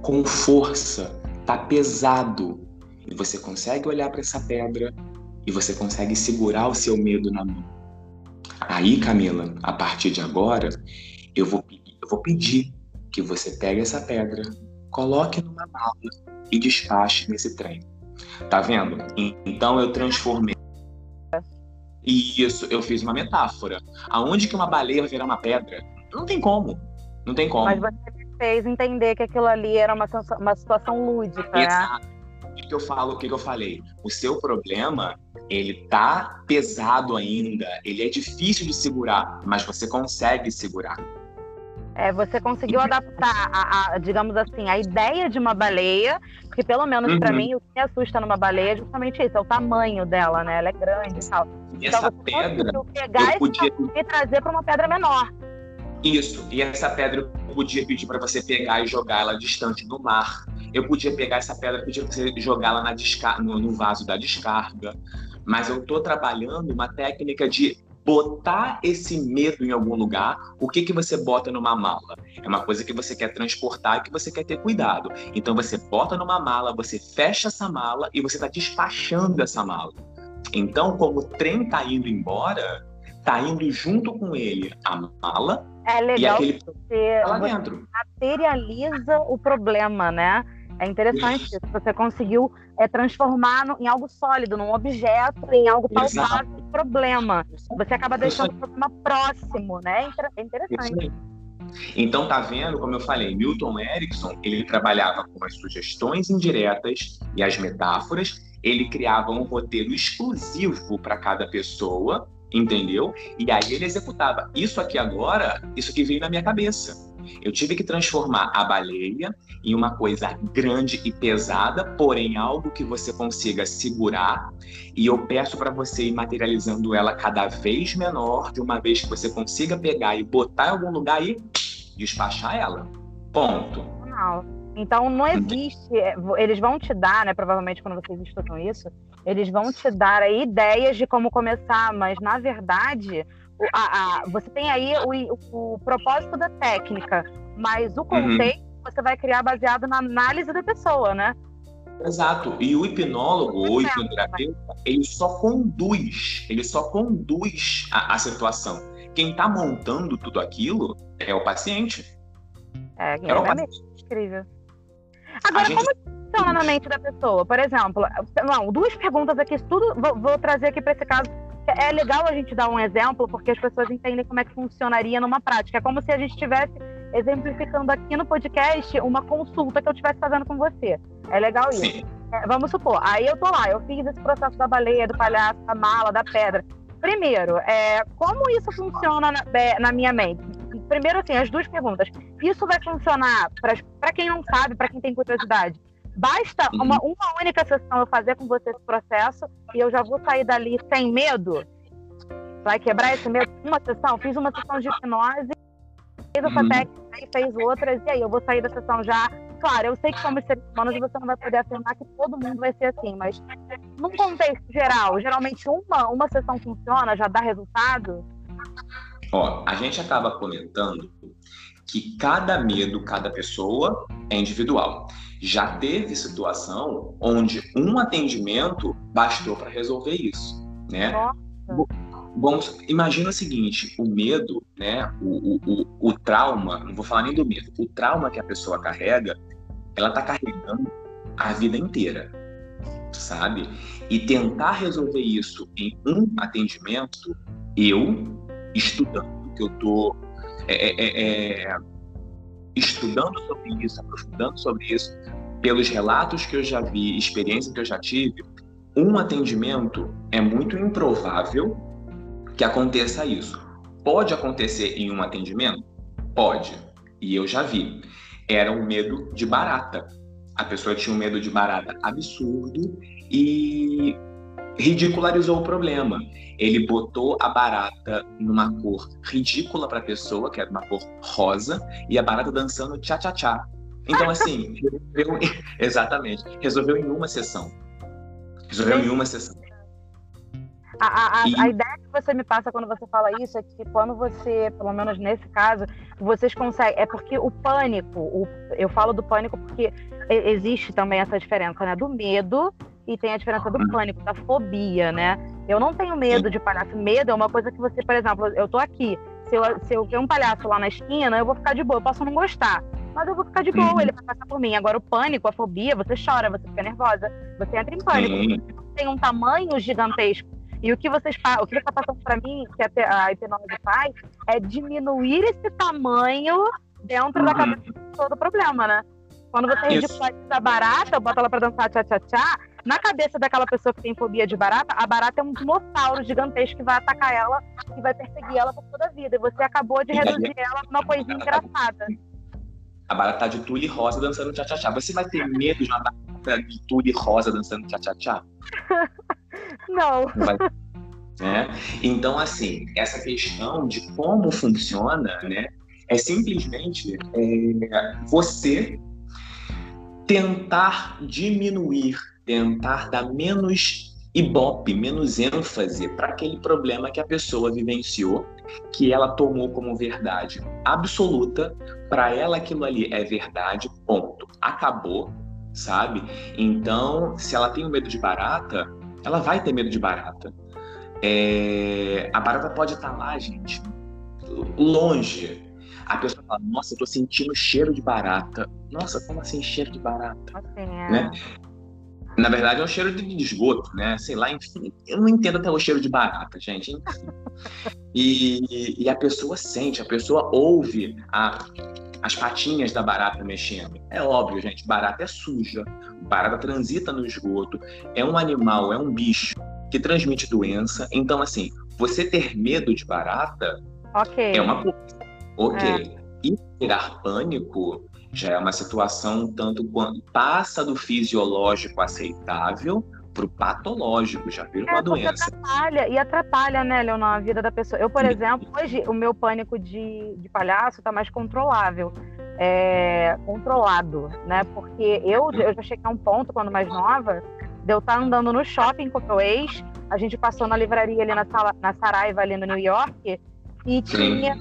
[0.00, 1.20] com força.
[1.44, 2.66] Tá pesado.
[3.06, 4.90] E você consegue olhar para essa pedra
[5.46, 7.64] e você consegue segurar o seu medo na mão.
[8.60, 10.68] Aí, Camila, a partir de agora,
[11.34, 12.72] eu vou, eu vou pedir
[13.10, 14.42] que você pegue essa pedra,
[14.90, 15.94] coloque numa mala
[16.50, 17.80] e despache nesse trem.
[18.48, 18.98] Tá vendo?
[19.44, 20.54] Então eu transformei
[22.04, 23.78] isso, eu fiz uma metáfora.
[24.10, 25.80] Aonde que uma baleia vai virar uma pedra?
[26.12, 26.78] Não tem como.
[27.24, 27.64] Não tem como.
[27.64, 31.64] Mas você me fez entender que aquilo ali era uma, uma situação lúdica, né?
[31.64, 32.08] Exato.
[32.08, 32.11] O
[32.54, 33.12] que que eu falo?
[33.14, 33.80] O que que eu falei?
[34.04, 40.50] O seu problema, ele tá pesado ainda, ele é difícil de segurar, mas você consegue
[40.50, 40.96] segurar.
[41.94, 46.86] É, você conseguiu adaptar, a, a- digamos assim, a ideia de uma baleia, porque pelo
[46.86, 47.36] menos pra Uhum.
[47.36, 50.58] mim o que me assusta numa baleia é justamente isso, é o tamanho dela, né?
[50.58, 51.46] Ela é grande e tal.
[51.78, 55.28] E essa então você pedra, pegar eu podia e trazer pra uma pedra menor.
[56.02, 56.46] Isso.
[56.50, 60.46] E essa pedra podia pedir para você pegar e jogar ela distante do mar.
[60.72, 62.94] Eu podia pegar essa pedra e pedir para você jogá-la na
[63.40, 64.94] no, no vaso da descarga.
[65.44, 70.36] Mas eu estou trabalhando uma técnica de botar esse medo em algum lugar.
[70.58, 72.16] O que que você bota numa mala?
[72.42, 75.10] É uma coisa que você quer transportar e que você quer ter cuidado.
[75.34, 79.92] Então você bota numa mala, você fecha essa mala e você está despachando essa mala.
[80.52, 82.84] Então, como o trem está indo embora,
[83.24, 87.86] tá indo junto com ele a mala É e legal aquele que você, lá dentro.
[87.92, 90.44] materializa o problema, né?
[90.78, 91.60] É interessante isso.
[91.72, 97.46] Você conseguiu é, transformar no- em algo sólido, num objeto, em algo palpável, um problema.
[97.76, 100.08] Você acaba deixando o problema próximo, né?
[100.36, 101.12] É É interessante.
[101.96, 107.42] Então, tá vendo, como eu falei, Milton Erickson, ele trabalhava com as sugestões indiretas e
[107.42, 113.14] as metáforas, ele criava um roteiro exclusivo para cada pessoa, entendeu?
[113.38, 114.50] E aí ele executava.
[114.54, 117.10] Isso aqui agora, isso que veio na minha cabeça.
[117.40, 119.34] Eu tive que transformar a baleia
[119.64, 124.52] em uma coisa grande e pesada, porém algo que você consiga segurar.
[124.96, 129.08] E eu peço para você ir materializando ela cada vez menor, de uma vez que
[129.08, 131.36] você consiga pegar e botar em algum lugar e
[131.96, 132.88] despachar ela.
[133.32, 133.84] Ponto.
[134.06, 134.61] Não.
[134.76, 135.96] Então não existe.
[135.96, 137.34] é, Eles vão te dar, né?
[137.34, 138.88] Provavelmente quando vocês estudam isso,
[139.24, 143.26] eles vão te dar aí ideias de como começar, mas na verdade
[143.58, 147.24] o- a- a- você tem aí o, o- o propósito da técnica,
[147.56, 151.34] mas o conceito você vai criar baseado na análise da pessoa, né?
[152.04, 152.56] Exato.
[152.58, 158.80] E o hipnólogo ou hipnoterapeuta, ele só conduz, ele só conduz a, a situação.
[159.14, 162.04] Quem está montando tudo aquilo é o paciente.
[162.98, 164.44] É, É o é mesmo incrível.
[165.44, 165.90] Agora, gente- como
[166.30, 167.44] funciona na mente da pessoa?
[167.44, 168.04] Por exemplo,
[168.44, 171.24] não, duas perguntas aqui, tudo vou, vou trazer aqui para esse caso.
[171.78, 175.20] É legal a gente dar um exemplo, porque as pessoas entendem como é que funcionaria
[175.20, 175.78] numa prática.
[175.78, 176.72] É como se a gente estivesse
[177.14, 180.98] exemplificando aqui no podcast uma consulta que eu estivesse fazendo com você.
[181.30, 181.82] É legal isso.
[181.84, 182.04] Sim.
[182.32, 185.60] É, vamos supor, aí eu tô lá, eu fiz esse processo da baleia, do palhaço,
[185.66, 186.64] da mala, da pedra.
[186.98, 190.42] Primeiro, é, como isso funciona na, é, na minha mente?
[190.88, 192.08] Primeiro, assim, as duas perguntas.
[192.42, 193.50] Isso vai funcionar,
[194.00, 195.80] para quem não sabe, para quem tem curiosidade,
[196.16, 196.82] basta uhum.
[196.82, 200.44] uma, uma única sessão eu fazer com você esse processo e eu já vou sair
[200.44, 201.64] dali sem medo?
[202.64, 203.50] Vai quebrar esse medo?
[203.64, 204.18] Uma sessão?
[204.18, 205.52] Fiz uma sessão de hipnose,
[206.34, 206.68] fez essa uhum.
[206.68, 209.28] técnica e fez outras, e aí eu vou sair da sessão já
[209.62, 212.32] claro, eu sei que somos seres humanos e você não vai poder afirmar que todo
[212.32, 213.40] mundo vai ser assim, mas
[213.96, 218.24] num contexto geral, geralmente uma, uma sessão funciona, já dá resultado?
[219.32, 221.10] Ó, a gente acaba comentando
[221.86, 225.08] que cada medo, cada pessoa é individual.
[225.40, 231.12] Já teve situação onde um atendimento bastou para resolver isso, né?
[232.34, 237.24] Bom, imagina o seguinte, o medo, né, o, o, o, o trauma, não vou falar
[237.24, 239.38] nem do medo, o trauma que a pessoa carrega,
[239.96, 240.90] ela está carregando
[241.36, 242.32] a vida inteira,
[243.12, 243.68] sabe?
[244.08, 247.36] E tentar resolver isso em um atendimento,
[247.76, 248.41] eu,
[248.74, 250.16] estudando, que eu estou
[250.68, 251.76] é, é, é, é,
[252.76, 255.16] estudando sobre isso, aprofundando sobre isso,
[255.60, 258.42] pelos relatos que eu já vi, experiência que eu já tive,
[258.96, 261.76] um atendimento é muito improvável
[262.56, 263.60] que aconteça isso.
[264.04, 265.84] Pode acontecer em um atendimento?
[266.34, 266.76] Pode.
[267.20, 268.02] E eu já vi
[268.48, 270.06] era um medo de barata.
[270.56, 272.98] A pessoa tinha um medo de barata absurdo
[273.30, 274.16] e
[274.78, 276.18] ridicularizou o problema.
[276.58, 281.80] Ele botou a barata numa cor ridícula para a pessoa, que era uma cor rosa,
[282.08, 283.66] e a barata dançando tchá-tchá-tchá.
[284.08, 284.74] Então, assim,
[285.14, 285.38] resolveu,
[285.78, 287.70] exatamente, resolveu em uma sessão.
[288.68, 289.60] Resolveu em uma sessão.
[291.00, 291.58] A, a, e...
[291.58, 294.92] a, ideia que você me passa quando você fala isso é que quando você, pelo
[294.92, 295.84] menos nesse caso,
[296.18, 296.94] vocês conseguem.
[296.96, 299.92] É porque o pânico, o, eu falo do pânico porque
[300.28, 301.96] existe também essa diferença, né?
[301.96, 302.72] Do medo
[303.06, 305.38] e tem a diferença do pânico, da fobia, né?
[305.68, 306.96] Eu não tenho medo de palhaço.
[306.96, 309.18] Medo é uma coisa que você, por exemplo, eu tô aqui.
[309.48, 311.98] Se eu, se eu ver um palhaço lá na esquina, eu vou ficar de boa.
[311.98, 312.82] Eu posso não gostar,
[313.14, 313.92] mas eu vou ficar de boa.
[313.92, 314.00] Uhum.
[314.00, 314.74] Ele vai passar por mim.
[314.74, 318.82] Agora, o pânico, a fobia, você chora, você fica nervosa, você entra em pânico.
[318.94, 320.48] Tem um tamanho gigantesco
[320.82, 324.12] e o que vocês o que está passando para mim, que a, a hipnose faz,
[324.48, 326.64] é diminuir esse tamanho
[327.04, 327.46] dentro uhum.
[327.46, 329.02] da cabeça de todo o problema, né?
[329.52, 334.02] Quando você ridiculariza a barata, bota ela para dançar tchá-tchá-tchá, na cabeça daquela pessoa que
[334.02, 337.62] tem fobia de barata, a barata é um dinossauro gigantesco que vai atacar ela
[337.96, 339.36] e vai perseguir ela por toda a vida.
[339.36, 342.06] E você acabou de reduzir ela pra uma coisinha engraçada.
[343.08, 344.90] A barata tá de tule rosa dançando tchá-tchá-tchá.
[344.90, 348.42] Você vai ter medo de uma barata de tule rosa dançando tchá-tchá-tchá?
[349.88, 350.26] Não.
[351.38, 351.68] né?
[352.02, 355.66] Então, assim, essa questão de como funciona, né,
[356.08, 358.98] é simplesmente é, você
[360.26, 368.46] tentar diminuir, tentar dar menos ibope, menos ênfase para aquele problema que a pessoa vivenciou,
[368.92, 371.76] que ela tomou como verdade absoluta,
[372.08, 374.46] para ela aquilo ali é verdade, ponto.
[374.60, 375.30] Acabou,
[375.74, 376.22] sabe?
[376.56, 378.88] Então, se ela tem um medo de barata,
[379.24, 380.52] ela vai ter medo de barata.
[381.22, 382.30] É...
[382.32, 383.82] A barata pode estar lá, gente,
[384.76, 385.62] longe.
[386.06, 388.68] A pessoa fala, nossa, eu tô sentindo cheiro de barata.
[388.90, 390.58] Nossa, como assim cheiro de barata?
[390.58, 391.10] Assim, é.
[391.10, 391.30] né?
[392.36, 394.16] Na verdade, é um cheiro de esgoto, né?
[394.18, 394.92] Sei lá, enfim.
[395.06, 396.96] Eu não entendo até o cheiro de barata, gente.
[398.14, 401.58] E, e a pessoa sente, a pessoa ouve a,
[402.22, 404.00] as patinhas da barata mexendo.
[404.10, 405.84] É óbvio, gente, barata é suja,
[406.22, 407.78] barata transita no esgoto,
[408.14, 409.54] é um animal, é um bicho
[409.90, 411.08] que transmite doença.
[411.12, 413.82] Então, assim, você ter medo de barata
[414.14, 414.56] okay.
[414.56, 414.98] é uma coisa.
[415.56, 415.88] Ok.
[415.88, 416.22] É.
[416.44, 423.48] E pegar pânico já é uma situação tanto quanto passa do fisiológico aceitável para o
[423.48, 425.46] patológico, já vira é, uma doença.
[425.46, 428.00] Atrapalha, e atrapalha, né, Leonor, a vida da pessoa.
[428.00, 432.12] Eu, por exemplo, hoje o meu pânico de, de palhaço está mais controlável.
[432.58, 434.62] É, controlado, né?
[434.74, 437.42] Porque eu, eu já cheguei a um ponto, quando mais nova,
[437.82, 440.76] de eu estar tá andando no shopping com o meu ex, a gente passou na
[440.76, 443.40] livraria ali na, sala, na Saraiva, ali no New York,
[443.86, 444.60] e tinha.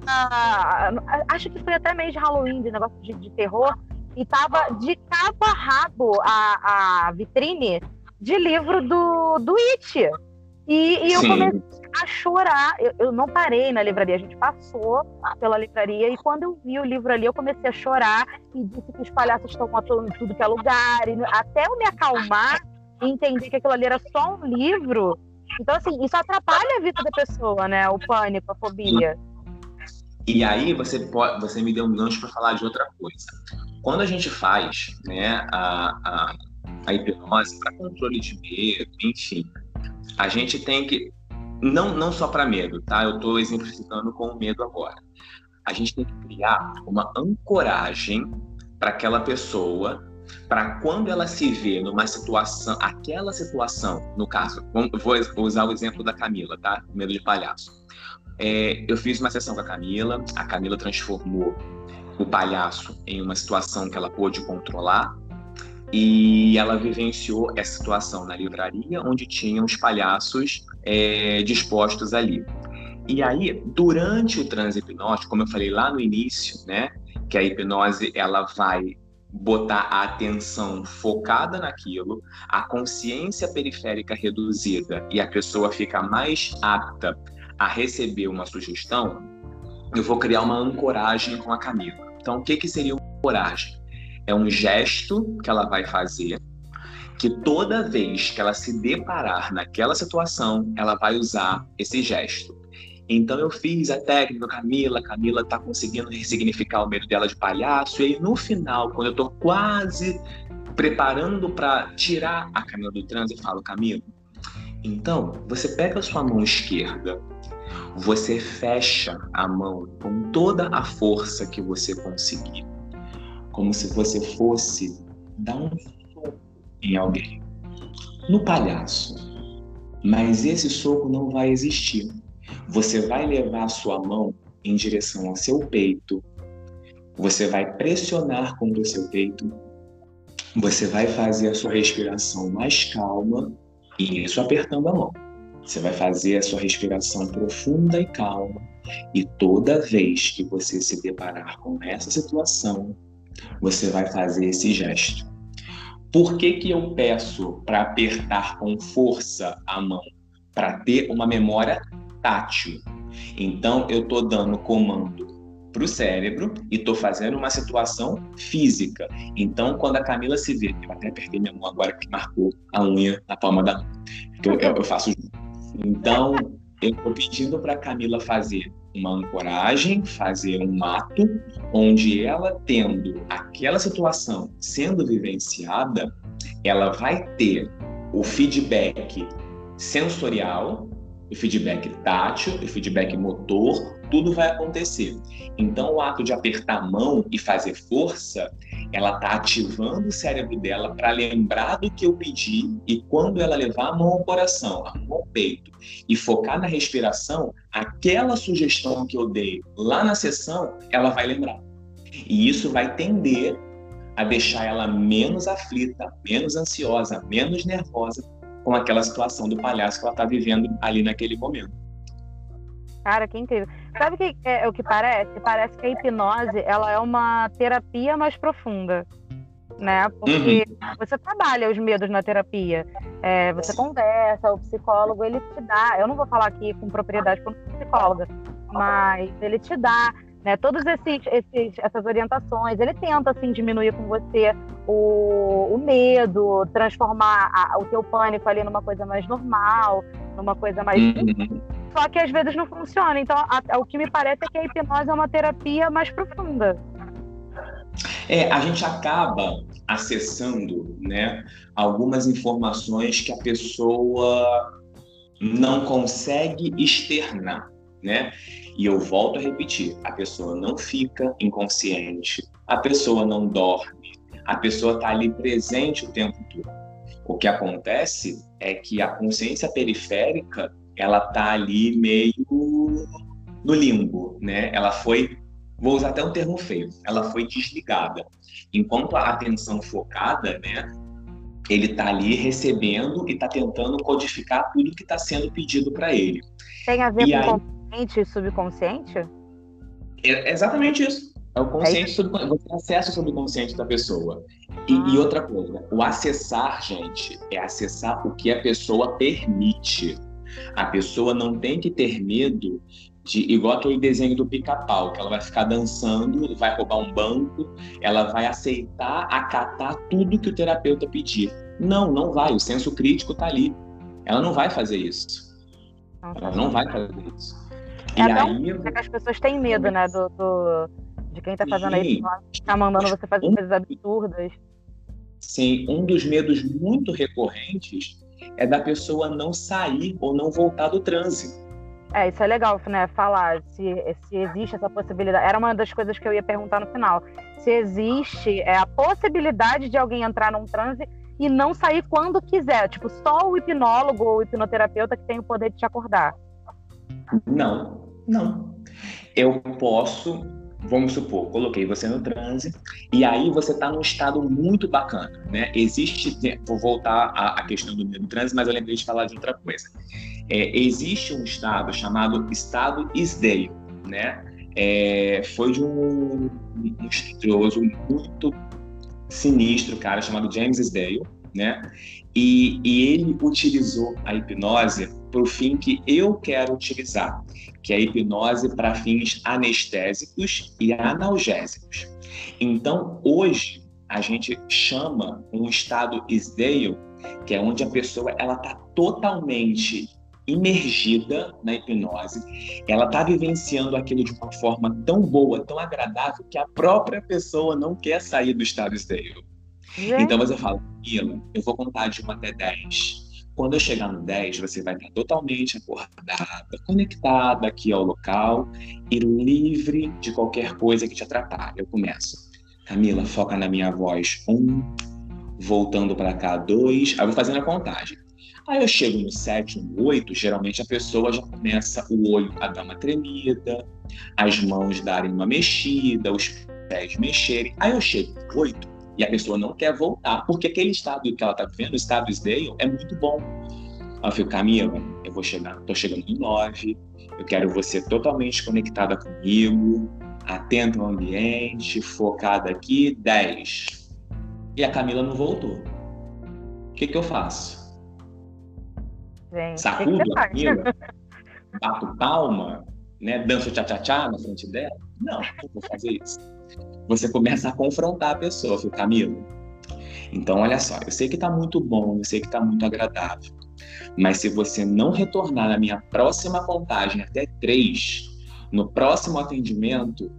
[1.29, 3.77] acho que foi até mês de Halloween, de negócio de, de terror.
[4.15, 7.81] E tava de cabo a rabo a, a vitrine
[8.19, 10.09] de livro do, do It.
[10.67, 12.75] E, e eu comecei a chorar.
[12.79, 15.01] Eu, eu, não parei na livraria, a gente passou
[15.39, 18.91] pela livraria e quando eu vi o livro ali, eu comecei a chorar e disse
[18.91, 21.07] que os palhaços estão atuando em tudo que é lugar.
[21.07, 22.59] E até eu me acalmar
[23.01, 25.17] e entender que aquilo ali era só um livro,
[25.59, 27.89] então, assim, isso atrapalha a vida da pessoa, né?
[27.89, 29.17] O pânico, a fobia.
[30.27, 33.25] E aí você pode, você me deu um gancho para falar de outra coisa.
[33.81, 36.35] Quando a gente faz, né, a, a,
[36.85, 39.43] a hipnose para controle de medo, enfim,
[40.17, 41.11] a gente tem que
[41.61, 43.03] não não só para medo, tá?
[43.03, 44.95] Eu estou exemplificando com o medo agora.
[45.65, 48.31] A gente tem que criar uma ancoragem
[48.79, 50.10] para aquela pessoa,
[50.47, 54.63] para quando ela se vê numa situação, aquela situação, no caso,
[55.03, 56.83] vou usar o exemplo da Camila, tá?
[56.93, 57.71] Medo de palhaço.
[58.37, 61.55] É, eu fiz uma sessão com a Camila, a Camila transformou
[62.17, 65.15] o palhaço em uma situação que ela pôde controlar
[65.93, 72.45] e ela vivenciou essa situação na livraria onde tinham os palhaços é, dispostos ali.
[73.07, 76.89] E aí, durante o transe hipnótico, como eu falei lá no início, né,
[77.29, 78.95] que a hipnose ela vai
[79.31, 87.17] botar a atenção focada naquilo, a consciência periférica reduzida e a pessoa fica mais apta
[87.57, 89.21] a receber uma sugestão,
[89.95, 92.11] eu vou criar uma ancoragem com a Camila.
[92.19, 93.79] Então, o que, que seria uma ancoragem?
[94.25, 96.39] É um gesto que ela vai fazer
[97.21, 102.59] que toda vez que ela se deparar naquela situação, ela vai usar esse gesto.
[103.15, 108.01] Então eu fiz a técnica Camila, Camila tá conseguindo ressignificar o medo dela de palhaço,
[108.01, 110.19] e aí no final, quando eu tô quase
[110.75, 114.01] preparando para tirar a Camila do trânsito, eu falo, Camila,
[114.83, 117.21] então você pega a sua mão esquerda
[117.95, 122.65] você fecha a mão com toda a força que você conseguir,
[123.51, 125.03] como se você fosse
[125.37, 125.69] dar um
[126.13, 126.33] soco
[126.81, 127.41] em alguém,
[128.29, 129.15] no palhaço.
[130.03, 132.11] Mas esse soco não vai existir.
[132.67, 134.33] Você vai levar a sua mão
[134.63, 136.23] em direção ao seu peito,
[137.17, 139.51] você vai pressionar contra o seu peito,
[140.55, 143.51] você vai fazer a sua respiração mais calma
[143.99, 145.13] e isso apertando a mão.
[145.63, 148.61] Você vai fazer a sua respiração profunda e calma,
[149.13, 152.95] e toda vez que você se deparar com essa situação,
[153.61, 155.29] você vai fazer esse gesto.
[156.11, 160.01] Por que, que eu peço para apertar com força a mão?
[160.53, 161.81] Para ter uma memória
[162.21, 162.79] tátil.
[163.37, 165.27] Então, eu estou dando comando
[165.71, 169.07] para o cérebro e estou fazendo uma situação física.
[169.35, 172.83] Então, quando a Camila se vê, eu até apertei minha mão agora que marcou a
[172.83, 173.87] unha na palma da mão.
[174.43, 175.11] Eu, eu, eu faço
[175.85, 176.35] então,
[176.81, 181.23] eu estou pedindo para Camila fazer uma ancoragem, fazer um ato
[181.73, 186.13] onde ela tendo aquela situação sendo vivenciada,
[186.63, 187.71] ela vai ter
[188.13, 189.27] o feedback
[189.77, 190.89] sensorial,
[191.31, 195.17] o feedback tátil, o feedback motor, tudo vai acontecer.
[195.57, 198.51] Então, o ato de apertar a mão e fazer força,
[198.91, 203.55] ela está ativando o cérebro dela para lembrar do que eu pedi e quando ela
[203.55, 205.71] levar a mão ao coração, a mão ao peito
[206.09, 211.61] e focar na respiração, aquela sugestão que eu dei lá na sessão, ela vai lembrar.
[212.27, 213.57] E isso vai tender
[214.17, 218.21] a deixar ela menos aflita, menos ansiosa, menos nervosa
[218.63, 221.71] com aquela situação do palhaço que ela está vivendo ali naquele momento.
[223.03, 223.67] Cara, que incrível.
[223.97, 225.39] Sabe o que é, o que parece?
[225.39, 229.05] Parece que a hipnose ela é uma terapia mais profunda,
[229.79, 230.07] né?
[230.19, 230.95] Porque uhum.
[230.99, 232.85] você trabalha os medos na terapia,
[233.23, 235.97] é, você conversa, o psicólogo ele te dá.
[235.99, 238.27] Eu não vou falar aqui com propriedade como psicóloga,
[238.71, 240.13] mas ele te dá
[240.43, 244.55] né, todos esses, esses, essas orientações, ele tenta assim diminuir com você
[244.87, 250.03] o, o medo, transformar a, o teu pânico ali numa coisa mais normal,
[250.35, 251.61] numa coisa mais uhum.
[251.95, 253.19] só que às vezes não funciona.
[253.19, 256.09] Então, a, a, o que me parece é que a hipnose é uma terapia mais
[256.09, 256.77] profunda.
[258.27, 261.43] É, a gente acaba acessando, né,
[261.75, 264.81] algumas informações que a pessoa
[265.41, 267.69] não consegue externar,
[268.01, 268.31] né?
[268.77, 274.13] E eu volto a repetir: a pessoa não fica inconsciente, a pessoa não dorme,
[274.45, 276.69] a pessoa está ali presente o tempo todo.
[277.25, 282.33] O que acontece é que a consciência periférica ela está ali meio
[283.63, 284.71] no limbo, né?
[284.73, 285.37] Ela foi,
[285.77, 288.25] vou usar até um termo feio, ela foi desligada.
[288.73, 290.91] Enquanto a atenção focada, né?
[291.69, 296.41] Ele está ali recebendo e está tentando codificar tudo que está sendo pedido para ele.
[296.85, 299.29] Tem a ver e com aí consciente e subconsciente?
[300.23, 301.31] É exatamente isso.
[301.53, 302.63] É o consciente, é subconsciente.
[302.69, 304.43] Você acessa o subconsciente da pessoa.
[304.87, 305.05] E, ah.
[305.09, 310.17] e, outra coisa, o acessar, gente, é acessar o que a pessoa permite.
[310.75, 312.81] A pessoa não tem que ter medo
[313.23, 317.69] de, igual aquele desenho do pica-pau, que ela vai ficar dançando, vai roubar um banco,
[318.01, 321.51] ela vai aceitar, acatar tudo que o terapeuta pedir.
[321.79, 322.53] Não, não vai.
[322.53, 323.75] O senso crítico está ali.
[324.25, 325.51] Ela não vai fazer isso.
[326.21, 327.60] Ela não vai fazer isso.
[328.15, 328.71] É e aí...
[328.85, 330.89] é que as pessoas têm medo, né, do, do
[331.31, 332.21] de quem tá fazendo isso,
[332.65, 334.51] tá mandando você fazer coisas absurdas.
[335.39, 338.21] Sim, um dos medos muito recorrentes
[338.57, 341.59] é da pessoa não sair ou não voltar do transe.
[342.13, 343.07] É, isso é legal, né?
[343.07, 343.83] Falar se,
[344.27, 345.45] se existe essa possibilidade.
[345.45, 347.23] Era uma das coisas que eu ia perguntar no final.
[347.59, 351.07] Se existe é, a possibilidade de alguém entrar num transe
[351.39, 352.89] e não sair quando quiser.
[352.89, 356.35] Tipo, só o hipnólogo ou o hipnoterapeuta que tem o poder de te acordar.
[357.45, 358.00] Não,
[358.31, 358.75] não.
[359.35, 360.43] Eu posso
[360.83, 362.73] vamos supor, coloquei você no transe,
[363.13, 365.71] e aí você está num estado muito bacana, né?
[365.75, 369.87] Existe, vou voltar à, questão do, transe, mas eu lembrei de falar de outra coisa.
[370.49, 373.71] É, existe um estado chamado estado Isdale,
[374.07, 374.43] né?
[374.75, 378.51] É, foi de um, um estudioso muito
[379.29, 381.21] sinistro, cara, chamado James Isdale,
[381.53, 381.91] né?
[382.35, 387.43] E, e ele utilizou a hipnose para o fim que eu quero utilizar,
[387.83, 392.07] que é a hipnose para fins anestésicos e analgésicos.
[392.59, 396.97] Então, hoje, a gente chama um estado Isdale,
[397.45, 400.09] que é onde a pessoa ela está totalmente
[400.47, 402.43] imergida na hipnose,
[402.87, 407.75] ela está vivenciando aquilo de uma forma tão boa, tão agradável, que a própria pessoa
[407.75, 409.45] não quer sair do estado Isdale.
[409.97, 413.30] Então você fala, Mila, eu vou contar de 1 até 10
[413.61, 418.67] quando eu chegar no 10, você vai estar totalmente acordada, conectada aqui ao local
[419.11, 421.75] e livre de qualquer coisa que te atrapalhe.
[421.77, 422.49] Eu começo.
[422.87, 424.43] Camila, foca na minha voz.
[424.49, 424.81] Um,
[425.59, 427.13] voltando para cá, dois.
[427.19, 428.17] Aí eu vou fazendo a contagem.
[428.67, 432.67] Aí eu chego no 7, no 8, geralmente a pessoa já começa o olho a
[432.67, 433.85] dar uma tremida,
[434.37, 436.47] as mãos darem uma mexida, os
[436.89, 437.75] pés mexerem.
[437.79, 441.43] Aí eu chego no 8, e a pessoa não quer voltar, porque aquele estado que
[441.43, 443.39] ela está vivendo, o estado Isdale, é muito bom.
[444.21, 444.93] Ela fica, Camila,
[445.23, 446.97] eu vou chegar, tô chegando no 9,
[447.37, 450.09] eu quero você totalmente conectada comigo,
[450.45, 454.11] atenta ao ambiente, focada aqui, 10.
[454.77, 455.81] E a Camila não voltou.
[456.89, 457.81] O que, que eu faço?
[459.75, 460.83] Sacudo a Camila?
[461.81, 462.85] Bato palma?
[463.19, 463.39] Né?
[463.45, 464.95] Danço tchá-tchá-tchá na frente dela?
[465.19, 466.50] Não, não vou fazer isso
[467.11, 469.45] você começa a confrontar a pessoa, fala, Camilo.
[470.31, 473.53] Então, olha só, eu sei que está muito bom, eu sei que está muito agradável,
[474.17, 478.29] mas se você não retornar na minha próxima contagem até três,
[478.71, 480.31] no próximo atendimento,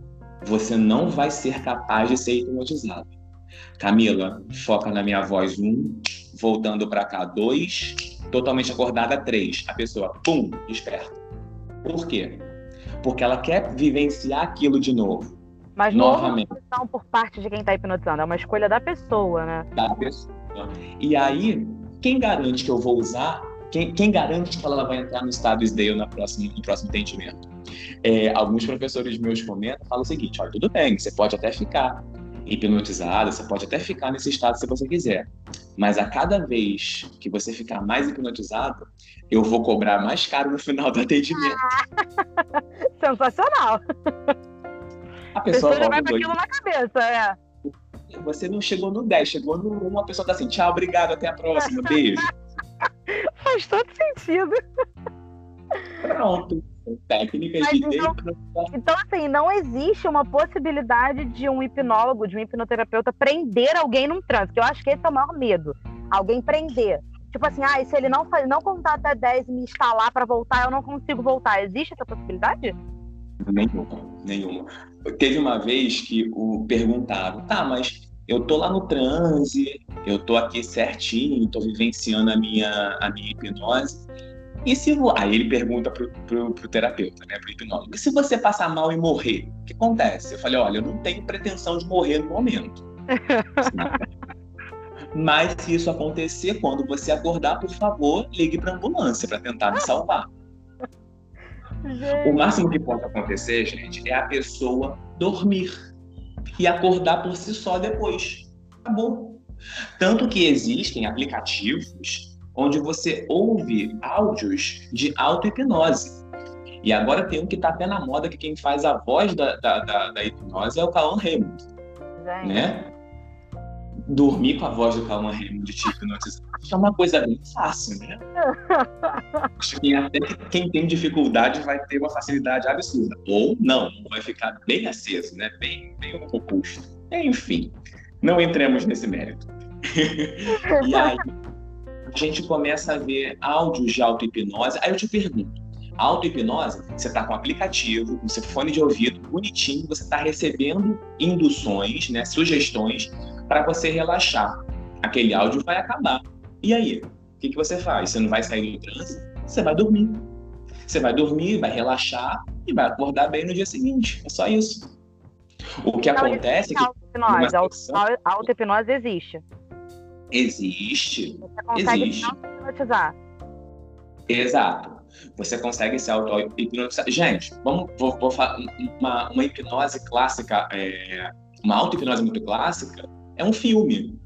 [0.46, 3.10] você não vai ser capaz de ser hipnotizado.
[3.78, 6.00] Camila, foca na minha voz um,
[6.40, 7.94] voltando para cá dois,
[8.30, 9.62] totalmente acordada três.
[9.68, 11.12] A pessoa, pum, desperta.
[11.84, 12.38] Por quê?
[13.02, 15.41] Porque ela quer vivenciar aquilo de novo.
[15.82, 16.48] Mas Novamente.
[16.70, 19.66] não por parte de quem está hipnotizando, é uma escolha da pessoa, né?
[19.74, 20.32] Da pessoa.
[21.00, 21.66] E aí,
[22.00, 23.42] quem garante que eu vou usar?
[23.72, 27.48] Quem, quem garante que ela vai entrar no estado SDAIL na próxima, no próximo atendimento?
[28.04, 32.00] É, alguns professores meus comentam, falam o seguinte: olha, tudo bem, você pode até ficar
[32.46, 35.28] hipnotizada, você pode até ficar nesse estado se você quiser.
[35.76, 38.86] Mas a cada vez que você ficar mais hipnotizado,
[39.28, 41.56] eu vou cobrar mais caro no final do atendimento.
[43.04, 43.80] Sensacional!
[45.34, 47.36] A pessoa, já vai com aquilo na cabeça, é.
[48.24, 51.28] Você não chegou no 10, chegou no 1, a pessoa tá assim, tchau, obrigado, até
[51.28, 52.22] a próxima, beijo.
[53.36, 54.52] Faz todo sentido.
[56.02, 56.62] Pronto.
[57.06, 58.14] Técnicas de então,
[58.74, 64.20] então, assim, não existe uma possibilidade de um hipnólogo, de um hipnoterapeuta prender alguém num
[64.20, 64.58] trânsito.
[64.58, 65.76] Eu acho que esse é o maior medo.
[66.10, 67.00] Alguém prender.
[67.30, 70.64] Tipo assim, ah, se ele não, não contar até 10 e me instalar para voltar,
[70.64, 71.62] eu não consigo voltar.
[71.62, 72.74] Existe essa possibilidade?
[73.50, 73.86] Nenhuma,
[74.24, 74.66] nenhuma.
[75.18, 80.36] Teve uma vez que o perguntaram, tá, mas eu tô lá no transe, eu tô
[80.36, 84.06] aqui certinho, tô vivenciando a minha, a minha hipnose.
[84.64, 88.38] E se aí ele pergunta pro, pro, pro terapeuta, né, pro hipnólogo, e se você
[88.38, 90.34] passar mal e morrer, o que acontece?
[90.34, 92.84] Eu falei, olha, eu não tenho pretensão de morrer no momento.
[95.14, 99.80] Mas se isso acontecer, quando você acordar, por favor, ligue para ambulância para tentar me
[99.80, 100.26] salvar.
[101.84, 102.28] Gente.
[102.28, 105.72] O máximo que pode acontecer, gente, é a pessoa dormir
[106.58, 108.50] e acordar por si só depois.
[108.80, 109.40] Acabou.
[109.98, 116.22] Tanto que existem aplicativos onde você ouve áudios de auto-hipnose.
[116.82, 119.56] E agora tem um que está até na moda, que quem faz a voz da,
[119.56, 121.64] da, da, da hipnose é o Cauã Raymond.
[122.46, 122.92] Né?
[124.08, 125.88] dormir com a voz do Calma Raymond de te
[126.62, 128.18] hipnotizar é uma coisa bem fácil, né?
[129.58, 130.18] Acho que até
[130.50, 133.16] quem tem dificuldade vai ter uma facilidade absurda.
[133.28, 135.50] Ou não, vai ficar bem aceso, né?
[135.58, 136.82] Bem, bem robusto.
[137.12, 137.72] Enfim,
[138.22, 139.46] não entremos nesse mérito.
[140.86, 141.16] e aí,
[142.14, 144.78] a gente começa a ver áudios de auto-hipnose.
[144.82, 145.60] Aí eu te pergunto,
[145.96, 150.98] auto-hipnose, você está com um aplicativo, com seu fone de ouvido bonitinho, você está recebendo
[151.18, 153.10] induções, né, sugestões
[153.48, 154.64] para você relaxar.
[155.02, 156.20] aquele áudio vai acabar.
[156.62, 157.02] E aí?
[157.04, 158.10] O que, que você faz?
[158.10, 159.20] Você não vai sair do trânsito?
[159.46, 160.10] Você vai dormir.
[160.86, 164.22] Você vai dormir, vai relaxar e vai acordar bem no dia seguinte.
[164.24, 164.92] É só isso.
[165.84, 166.84] O que Não acontece é que.
[166.84, 167.92] Auto-hipnose.
[168.24, 169.40] A auto-hipnose existe.
[170.30, 171.38] Existe.
[171.38, 172.22] Você consegue Existe.
[172.22, 173.14] não hipnotizar.
[174.28, 175.02] Exato.
[175.36, 177.04] Você consegue se auto-hipnotizar.
[177.08, 178.58] Gente, vamos, vou, vou falar
[178.98, 181.30] uma, uma hipnose clássica, é,
[181.64, 184.18] uma auto-hipnose muito clássica, é um filme.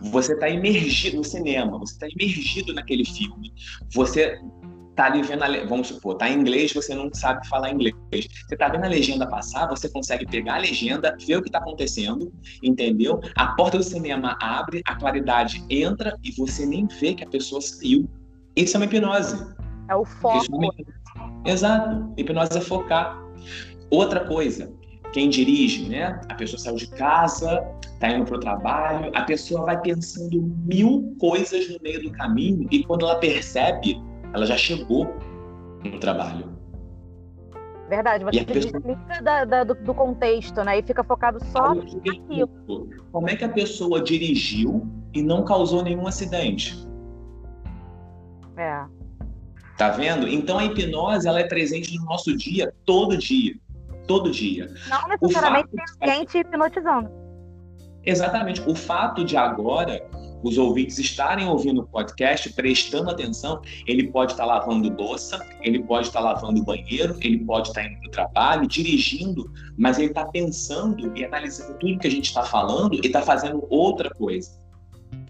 [0.00, 3.52] Você está imergido no cinema, você está imergido naquele filme.
[3.94, 4.38] Você
[4.96, 7.94] tá ali vendo a, vamos supor, tá em inglês, você não sabe falar inglês.
[8.10, 11.58] Você tá vendo a legenda passar, você consegue pegar a legenda, ver o que tá
[11.58, 12.32] acontecendo,
[12.62, 13.20] entendeu?
[13.36, 17.60] A porta do cinema abre, a claridade entra e você nem vê que a pessoa
[17.60, 18.08] saiu.
[18.56, 19.54] Isso é uma hipnose.
[19.88, 20.46] É o foco.
[20.50, 20.74] É uma.
[21.44, 22.12] Exato.
[22.16, 23.22] Hipnose é focar.
[23.90, 24.72] Outra coisa,
[25.16, 26.20] quem dirige, né?
[26.28, 27.66] A pessoa saiu de casa,
[27.98, 32.84] tá indo pro trabalho, a pessoa vai pensando mil coisas no meio do caminho e
[32.84, 33.98] quando ela percebe,
[34.34, 35.16] ela já chegou
[35.82, 36.54] no trabalho.
[37.88, 40.80] Verdade, você se pessoa- desliga da- da- do, do contexto, né?
[40.80, 46.06] E fica focado só pergunto, Como é que a pessoa dirigiu e não causou nenhum
[46.06, 46.76] acidente?
[48.58, 48.84] É.
[49.78, 50.28] Tá vendo?
[50.28, 53.54] Então a hipnose ela é presente no nosso dia, todo dia.
[54.06, 54.72] Todo dia.
[54.88, 55.68] Não necessariamente
[56.00, 57.10] tem gente hipnotizando.
[58.04, 58.62] Exatamente.
[58.68, 60.00] O fato de agora
[60.42, 66.06] os ouvintes estarem ouvindo o podcast, prestando atenção, ele pode estar lavando louça, ele pode
[66.06, 70.24] estar lavando o banheiro, ele pode estar indo para o trabalho, dirigindo, mas ele está
[70.24, 74.64] pensando e analisando tudo que a gente está falando e está fazendo outra coisa.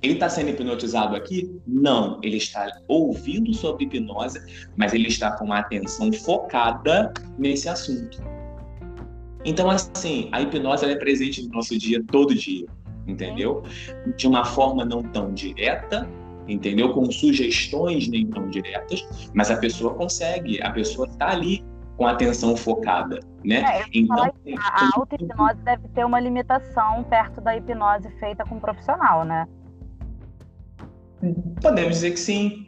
[0.03, 1.61] Ele está sendo hipnotizado aqui?
[1.67, 2.21] Não.
[2.23, 8.36] Ele está ouvindo sobre hipnose, mas ele está com uma atenção focada nesse assunto.
[9.47, 12.67] Então, assim, a hipnose é presente no nosso dia todo dia,
[13.07, 13.63] entendeu?
[14.17, 16.07] De uma forma não tão direta,
[16.49, 16.93] entendeu?
[16.93, 21.65] Com sugestões nem tão diretas, mas a pessoa consegue, a pessoa está ali
[21.97, 23.63] com a atenção focada, né?
[23.63, 24.25] É, Então,
[24.59, 29.47] a auto-hipnose deve ter uma limitação perto da hipnose feita com um profissional, né?
[31.63, 32.67] Podemos dizer que sim.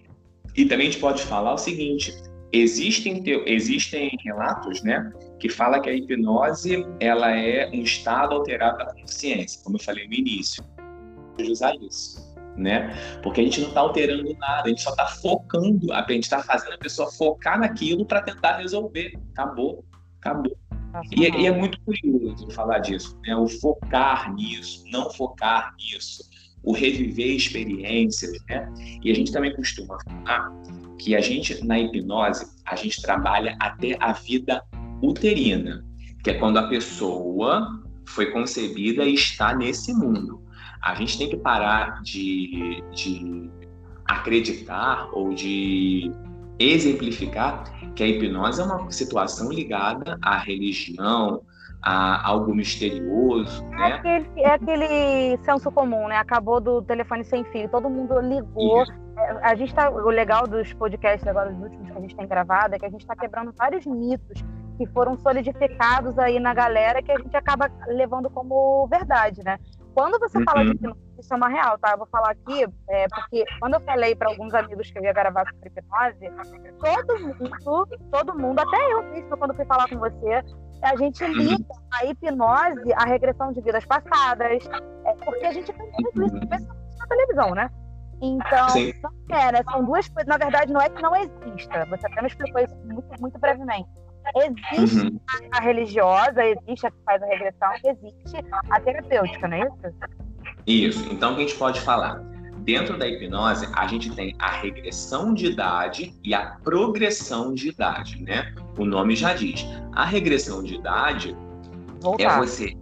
[0.57, 2.15] E também a gente pode falar o seguinte:
[2.53, 8.93] existem, existem relatos, né, que fala que a hipnose ela é um estado alterado da
[8.95, 10.65] consciência, como eu falei no início.
[11.41, 12.19] Usar isso,
[12.57, 12.91] né?
[13.23, 16.43] Porque a gente não está alterando nada, a gente só está focando, a gente está
[16.43, 19.13] fazendo a pessoa focar naquilo para tentar resolver.
[19.33, 19.85] Acabou,
[20.21, 20.59] acabou.
[21.17, 23.37] E, é- e é muito curioso falar disso, né?
[23.37, 26.29] O focar nisso, não focar nisso,
[26.65, 28.69] o reviver experiências, né?
[29.05, 30.51] E a gente também costuma falar
[30.99, 34.63] que a gente, na hipnose, a gente trabalha até a vida
[35.03, 35.85] uterina,
[36.23, 40.43] que é quando a pessoa foi concebida e está nesse mundo.
[40.83, 43.51] A gente tem que parar de, de
[44.07, 46.11] acreditar ou de
[46.59, 51.43] exemplificar que a hipnose é uma situação ligada à religião,
[51.83, 53.93] a algo misterioso, É né?
[53.95, 56.17] aquele, é aquele senso comum, né?
[56.17, 58.83] Acabou do telefone sem fio, todo mundo ligou.
[58.83, 59.08] Isso.
[59.43, 59.91] A gente tá.
[59.91, 62.91] O legal dos podcasts agora, dos últimos que a gente tem gravado, é que a
[62.91, 64.43] gente está quebrando vários mitos
[64.77, 69.59] que foram solidificados aí na galera que a gente acaba levando como verdade, né?
[69.93, 70.75] Quando você fala de Uhum.
[70.77, 71.91] hipnose, isso é uma real, tá?
[71.93, 75.13] Eu vou falar aqui, é, porque quando eu falei para alguns amigos que eu ia
[75.13, 76.33] gravar sobre hipnose,
[76.79, 80.45] todo mundo, todo mundo, até eu mesmo, quando fui falar com você,
[80.85, 81.65] a gente liga
[82.01, 84.65] a hipnose à regressão de vidas passadas,
[85.05, 87.69] é, porque a gente tem muito isso especialmente na televisão, né?
[88.21, 88.93] Então, Sim.
[89.29, 89.61] não é, né?
[89.71, 90.27] São duas coisas.
[90.29, 91.85] Na verdade, não é que não exista.
[91.87, 93.89] Você até me explicou isso muito, muito brevemente.
[94.37, 95.21] Existe Uhum.
[95.53, 99.95] a religiosa, existe a que faz a regressão, existe a terapêutica, não é isso?
[100.67, 101.09] Isso.
[101.13, 102.21] Então, o que a gente pode falar?
[102.59, 108.23] Dentro da hipnose, a gente tem a regressão de idade e a progressão de idade,
[108.23, 108.55] né?
[108.77, 109.65] O nome já diz.
[109.95, 112.39] A regressão de idade é Voltar.
[112.39, 112.79] você ir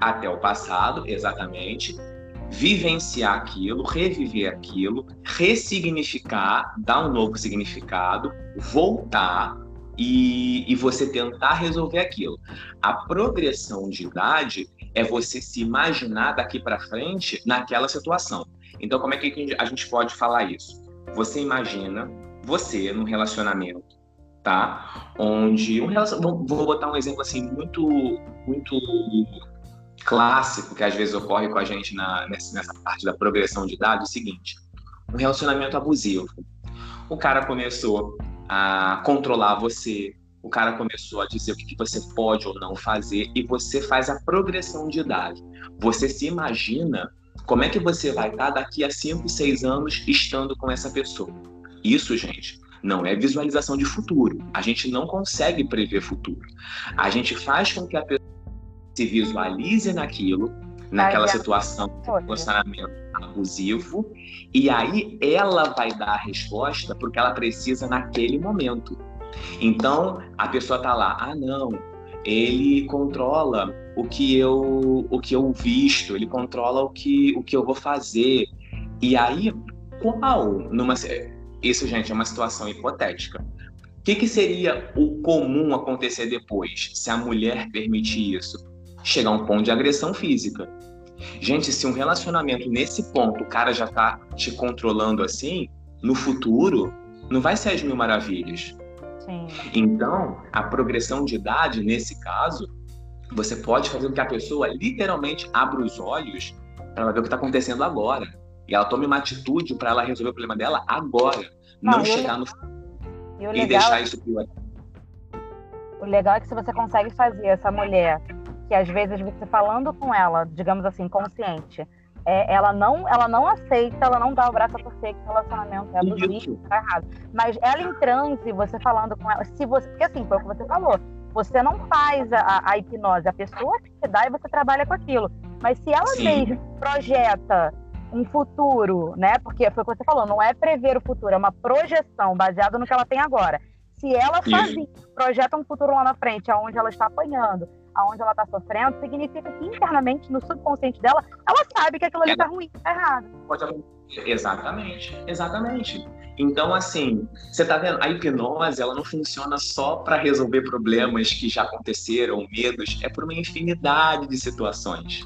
[0.00, 1.96] até o passado, exatamente,
[2.50, 9.56] vivenciar aquilo, reviver aquilo, ressignificar, dar um novo significado, voltar
[9.98, 12.38] e, e você tentar resolver aquilo.
[12.82, 18.46] A progressão de idade é você se imaginar daqui para frente naquela situação.
[18.80, 20.82] Então, como é que a gente pode falar isso?
[21.14, 22.10] Você imagina
[22.44, 23.96] você num relacionamento,
[24.42, 25.12] tá?
[25.18, 27.88] Onde um relacionamento, vou botar um exemplo assim muito,
[28.46, 28.78] muito
[30.06, 34.00] clássico que às vezes ocorre com a gente na, nessa, parte da progressão de idade,
[34.00, 34.56] é o seguinte:
[35.12, 36.26] um relacionamento abusivo.
[37.10, 38.16] O cara começou
[38.48, 43.30] a controlar você, o cara começou a dizer o que você pode ou não fazer,
[43.34, 45.42] e você faz a progressão de idade.
[45.80, 47.10] Você se imagina
[47.44, 51.32] Como é que você vai estar daqui a 5, 6 anos estando com essa pessoa?
[51.84, 54.38] Isso, gente, não é visualização de futuro.
[54.54, 56.46] A gente não consegue prever futuro.
[56.96, 58.15] A gente faz com que a pessoa
[58.96, 60.50] se visualize naquilo,
[60.90, 64.10] naquela situação de relacionamento abusivo,
[64.54, 68.96] e aí ela vai dar a resposta porque ela precisa naquele momento.
[69.60, 71.70] Então, a pessoa tá lá, ah, não,
[72.24, 77.54] ele controla o que eu o que eu visto, ele controla o que o que
[77.54, 78.46] eu vou fazer.
[79.02, 79.52] E aí,
[80.00, 80.94] qual numa
[81.62, 83.44] isso, gente, é uma situação hipotética.
[83.98, 88.75] O que, que seria o comum acontecer depois, se a mulher permitir isso?
[89.06, 90.68] Chegar a um ponto de agressão física.
[91.40, 95.68] Gente, se um relacionamento nesse ponto o cara já tá te controlando assim,
[96.02, 96.92] no futuro
[97.30, 98.76] não vai ser as mil maravilhas.
[99.20, 99.46] Sim.
[99.72, 102.68] Então, a progressão de idade, nesse caso,
[103.32, 106.52] você pode fazer com que a pessoa literalmente abra os olhos
[106.92, 108.26] para ela ver o que está acontecendo agora.
[108.66, 111.48] E ela tome uma atitude para ela resolver o problema dela agora.
[111.80, 112.44] Não, não chegar no
[113.38, 114.46] e, e deixar é isso pior.
[116.00, 118.20] O legal é que se você consegue fazer essa mulher,
[118.68, 121.86] que às vezes você falando com ela, digamos assim, consciente,
[122.24, 125.26] é, ela não ela não aceita, ela não dá o braço a torcer que o
[125.26, 127.06] relacionamento é abusivo, tá errado.
[127.32, 130.46] Mas ela em transe, você falando com ela, se você, porque assim, foi o que
[130.46, 130.98] você falou,
[131.32, 134.94] você não faz a, a hipnose, a pessoa que te dá e você trabalha com
[134.94, 135.30] aquilo.
[135.62, 136.24] Mas se ela Sim.
[136.24, 137.72] mesma projeta
[138.12, 139.38] um futuro, né?
[139.38, 142.78] Porque foi o que você falou, não é prever o futuro, é uma projeção baseada
[142.78, 143.60] no que ela tem agora.
[143.92, 148.32] Se ela sozinha projeta um futuro lá na frente, aonde ela está apanhando, aonde ela
[148.32, 152.70] está sofrendo, significa que internamente, no subconsciente dela, ela sabe que aquilo ali está ruim,
[152.74, 153.26] está errado.
[154.24, 156.08] Exatamente, exatamente.
[156.38, 161.48] Então, assim, você está vendo, a hipnose, ela não funciona só para resolver problemas que
[161.48, 165.24] já aconteceram, medos, é por uma infinidade de situações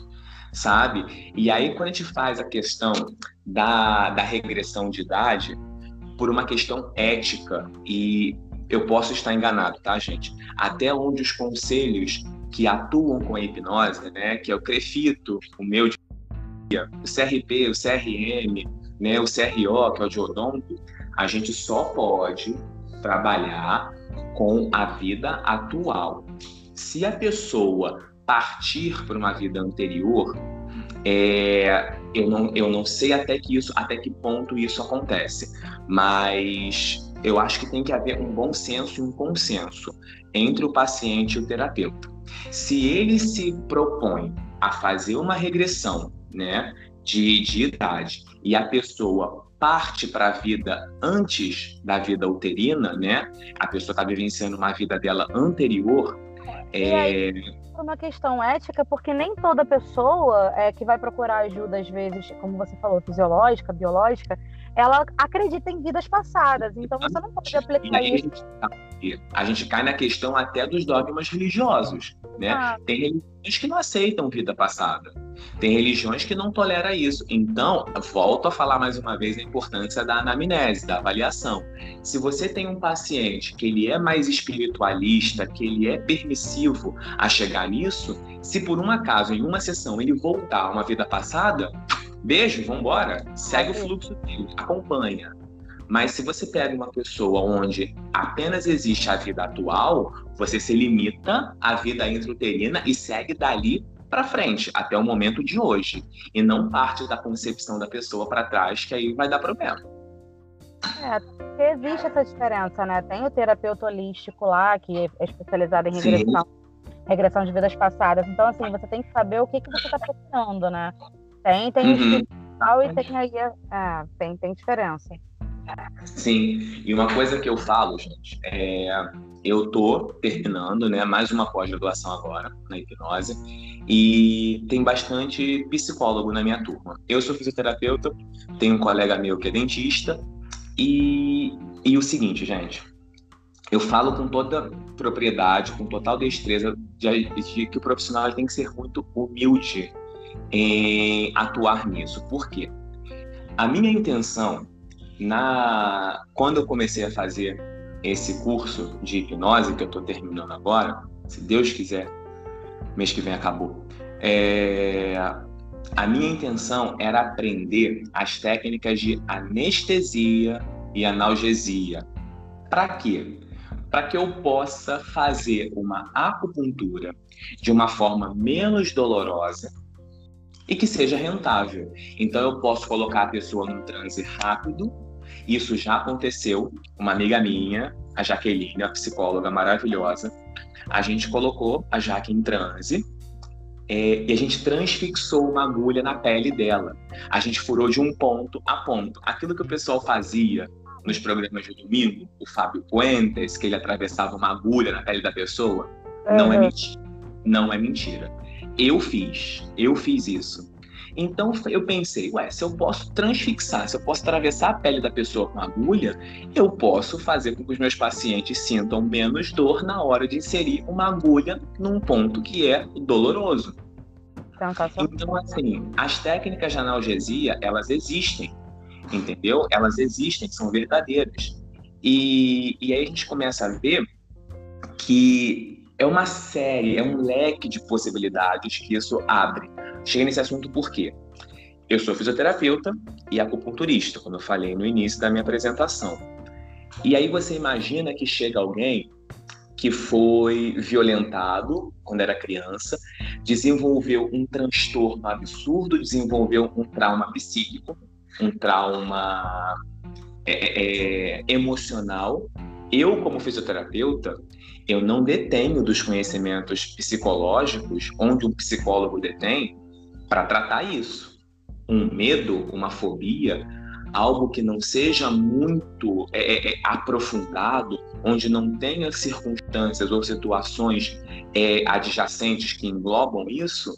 [0.52, 1.32] sabe?
[1.36, 2.92] E aí, quando a gente faz a questão
[3.46, 5.56] da, da regressão de idade,
[6.18, 8.36] por uma questão ética, e
[8.68, 10.34] eu posso estar enganado, tá, gente?
[10.56, 15.64] Até onde os conselhos que atuam com a hipnose, né, que é o CREFITO, o
[15.64, 18.64] meu o CRP, o CRM,
[19.00, 20.76] né, o CRO, que é o de odonto,
[21.16, 22.54] a gente só pode
[23.02, 23.92] trabalhar
[24.36, 26.24] com a vida atual.
[26.74, 30.36] Se a pessoa partir para uma vida anterior,
[31.04, 35.52] é, eu, não, eu não sei até que isso, até que ponto isso acontece,
[35.88, 39.92] mas eu acho que tem que haver um bom senso e um consenso
[40.32, 42.08] entre o paciente e o terapeuta.
[42.50, 46.72] Se ele se propõe a fazer uma regressão, né,
[47.02, 53.30] de, de idade e a pessoa parte para a vida antes da vida uterina, né?
[53.58, 56.18] A pessoa está vivenciando uma vida dela anterior.
[56.72, 57.30] É,
[57.74, 62.30] por uma questão ética, porque nem toda pessoa é, que vai procurar ajuda, às vezes,
[62.40, 64.38] como você falou, fisiológica, biológica,
[64.76, 66.72] ela acredita em vidas passadas.
[66.76, 68.30] Então você não pode aplicar isso.
[69.32, 72.16] A gente cai na questão até dos dogmas religiosos.
[72.38, 72.50] Né?
[72.50, 72.78] Ah.
[72.86, 75.12] Tem religiões que não aceitam vida passada.
[75.58, 77.24] Tem religiões que não toleram isso.
[77.28, 81.62] Então, volto a falar mais uma vez a importância da anamnese, da avaliação.
[82.02, 87.28] Se você tem um paciente que ele é mais espiritualista, que ele é permissivo a
[87.28, 91.70] chegar nisso, se por um acaso em uma sessão ele voltar a uma vida passada,
[92.24, 95.32] beijo, vambora, segue o fluxo dele, acompanha.
[95.88, 101.56] Mas se você pega uma pessoa onde apenas existe a vida atual, você se limita
[101.60, 106.04] à vida intrauterina e segue dali para frente, até o momento de hoje.
[106.32, 109.82] E não parte da concepção da pessoa para trás, que aí vai dar problema.
[111.58, 113.02] É, existe essa diferença, né?
[113.02, 116.46] Tem o terapeuta holístico lá, que é especializado em regressão,
[117.06, 118.26] regressão de vidas passadas.
[118.28, 120.92] Então, assim, você tem que saber o que, que você está procurando, né?
[121.42, 122.18] Tem, tem uhum.
[122.18, 125.08] e tem aí, é, tem, tem diferença.
[126.04, 128.88] Sim, e uma coisa que eu falo, gente, é,
[129.44, 133.36] eu tô terminando, né, mais uma pós-graduação agora na hipnose
[133.88, 136.98] e tem bastante psicólogo na minha turma.
[137.08, 138.10] Eu sou fisioterapeuta,
[138.58, 140.20] tenho um colega meu que é dentista
[140.76, 141.52] e,
[141.84, 142.82] e o seguinte, gente,
[143.70, 148.52] eu falo com toda propriedade, com total destreza de, de que o profissional tem que
[148.52, 149.92] ser muito humilde
[150.50, 152.26] em atuar nisso.
[152.28, 152.70] Por quê?
[153.56, 154.66] A minha intenção
[155.18, 157.60] na quando eu comecei a fazer
[158.02, 162.08] esse curso de hipnose que eu estou terminando agora, se Deus quiser,
[162.96, 163.84] mês que vem acabou.
[164.20, 165.16] É,
[165.96, 170.60] a minha intenção era aprender as técnicas de anestesia
[170.94, 172.06] e analgesia.
[172.68, 173.38] Para quê?
[173.90, 177.14] Para que eu possa fazer uma acupuntura
[177.60, 179.72] de uma forma menos dolorosa
[180.70, 181.92] e que seja rentável.
[182.16, 184.90] Então eu posso colocar a pessoa num transe rápido.
[185.46, 186.72] Isso já aconteceu.
[186.96, 190.32] Uma amiga minha, a Jaqueline, uma psicóloga maravilhosa,
[190.88, 193.04] a gente colocou a Jaque em transe
[193.88, 196.96] é, e a gente transfixou uma agulha na pele dela.
[197.28, 199.20] A gente furou de um ponto a ponto.
[199.24, 200.68] Aquilo que o pessoal fazia
[201.04, 205.32] nos programas de domingo, o Fábio Puentes, que ele atravessava uma agulha na pele da
[205.32, 205.90] pessoa,
[206.28, 206.36] uhum.
[206.36, 207.02] não é mentira.
[207.44, 208.40] Não é mentira.
[208.80, 210.72] Eu fiz, eu fiz isso.
[211.14, 215.10] Então eu pensei, ué, se eu posso transfixar, se eu posso atravessar a pele da
[215.10, 216.18] pessoa com agulha,
[216.54, 220.82] eu posso fazer com que os meus pacientes sintam menos dor na hora de inserir
[220.88, 223.76] uma agulha num ponto que é doloroso.
[225.12, 228.50] Então, assim, as técnicas de analgesia, elas existem,
[229.12, 229.66] entendeu?
[229.70, 231.54] Elas existem, são verdadeiras.
[232.02, 234.06] E, e aí a gente começa a ver
[234.96, 239.70] que é uma série, é um leque de possibilidades que isso abre.
[240.02, 241.12] Cheguei nesse assunto por quê?
[241.90, 242.96] Eu sou fisioterapeuta
[243.30, 246.18] e acupunturista, como eu falei no início da minha apresentação.
[247.04, 249.10] E aí você imagina que chega alguém
[249.76, 252.98] que foi violentado quando era criança,
[253.44, 257.94] desenvolveu um transtorno absurdo, desenvolveu um trauma psíquico,
[258.40, 259.74] um trauma
[260.46, 262.48] é, é, é, emocional.
[262.90, 264.40] Eu, como fisioterapeuta,
[264.90, 269.76] eu não detenho dos conhecimentos psicológicos, onde um psicólogo detém,
[270.28, 271.38] para tratar isso.
[271.88, 273.66] Um medo, uma fobia,
[274.12, 281.18] algo que não seja muito é, é, é aprofundado, onde não tenha circunstâncias ou situações
[281.54, 283.96] é, adjacentes que englobam isso,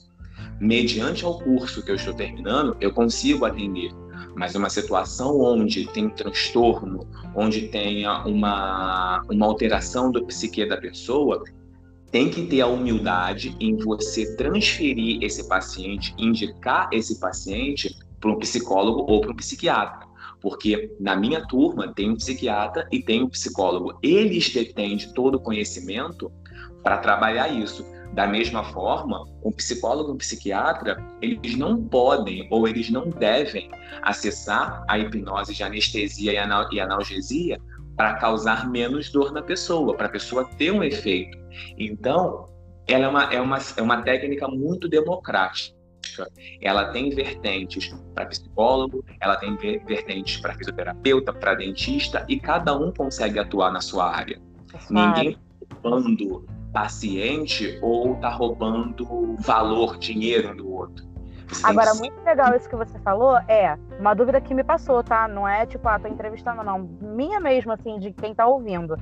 [0.60, 3.90] mediante ao curso que eu estou terminando, eu consigo atender.
[4.34, 11.42] Mas uma situação onde tem transtorno, onde tenha uma, uma alteração do psique da pessoa,
[12.10, 18.38] tem que ter a humildade em você transferir esse paciente, indicar esse paciente para um
[18.38, 20.06] psicólogo ou para um psiquiatra.
[20.40, 23.98] Porque na minha turma tem um psiquiatra e tem um psicólogo.
[24.02, 26.30] Eles detêm de todo o conhecimento
[26.82, 27.84] para trabalhar isso.
[28.12, 33.70] Da mesma forma, um psicólogo e um psiquiatra, eles não podem ou eles não devem
[34.02, 37.58] acessar a hipnose de anestesia e analgesia
[37.96, 41.38] para causar menos dor na pessoa, para a pessoa ter um efeito.
[41.78, 42.48] Então,
[42.86, 45.76] ela é uma, é uma, é uma técnica muito democrática.
[46.60, 52.92] Ela tem vertentes para psicólogo, ela tem vertentes para fisioterapeuta, para dentista, e cada um
[52.92, 54.38] consegue atuar na sua área.
[54.90, 55.38] Ninguém
[55.82, 61.12] roubando paciente ou está roubando valor, dinheiro do outro.
[61.62, 63.36] Agora, muito legal isso que você falou.
[63.46, 65.28] É, uma dúvida que me passou, tá?
[65.28, 66.88] Não é tipo, ah, tô entrevistando, não.
[67.00, 68.96] Minha mesmo, assim, de quem tá ouvindo.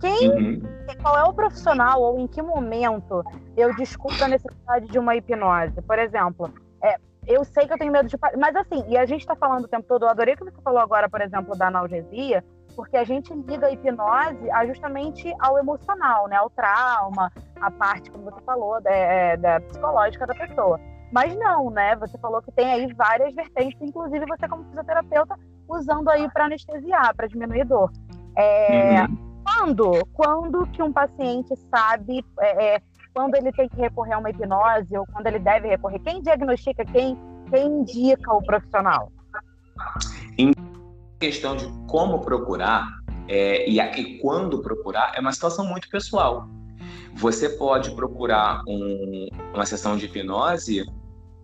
[0.00, 0.62] Quem, uhum.
[1.02, 3.22] qual é o profissional ou em que momento
[3.54, 5.82] eu descubro a necessidade de uma hipnose?
[5.82, 6.50] Por exemplo,
[6.82, 6.96] é,
[7.26, 8.16] eu sei que eu tenho medo de.
[8.38, 10.80] Mas assim, e a gente está falando o tempo todo, eu adorei que você falou
[10.80, 16.28] agora, por exemplo, da analgesia, porque a gente liga a hipnose a justamente ao emocional,
[16.28, 16.36] né?
[16.36, 20.80] Ao trauma, a parte, como você falou, da, é, da psicológica da pessoa.
[21.12, 21.96] Mas não, né?
[21.96, 25.36] Você falou que tem aí várias vertentes, inclusive você como fisioterapeuta
[25.68, 27.90] usando aí para anestesiar, para diminuir dor.
[28.36, 29.42] É, uhum.
[29.44, 30.06] Quando?
[30.12, 32.82] Quando que um paciente sabe é, é,
[33.14, 35.98] quando ele tem que recorrer a uma hipnose ou quando ele deve recorrer?
[36.00, 37.18] Quem diagnostica, quem,
[37.50, 39.10] quem indica o profissional?
[40.38, 40.52] Em
[41.20, 42.88] questão de como procurar
[43.28, 46.48] é, e, e quando procurar é uma situação muito pessoal.
[47.14, 50.84] Você pode procurar um, uma sessão de hipnose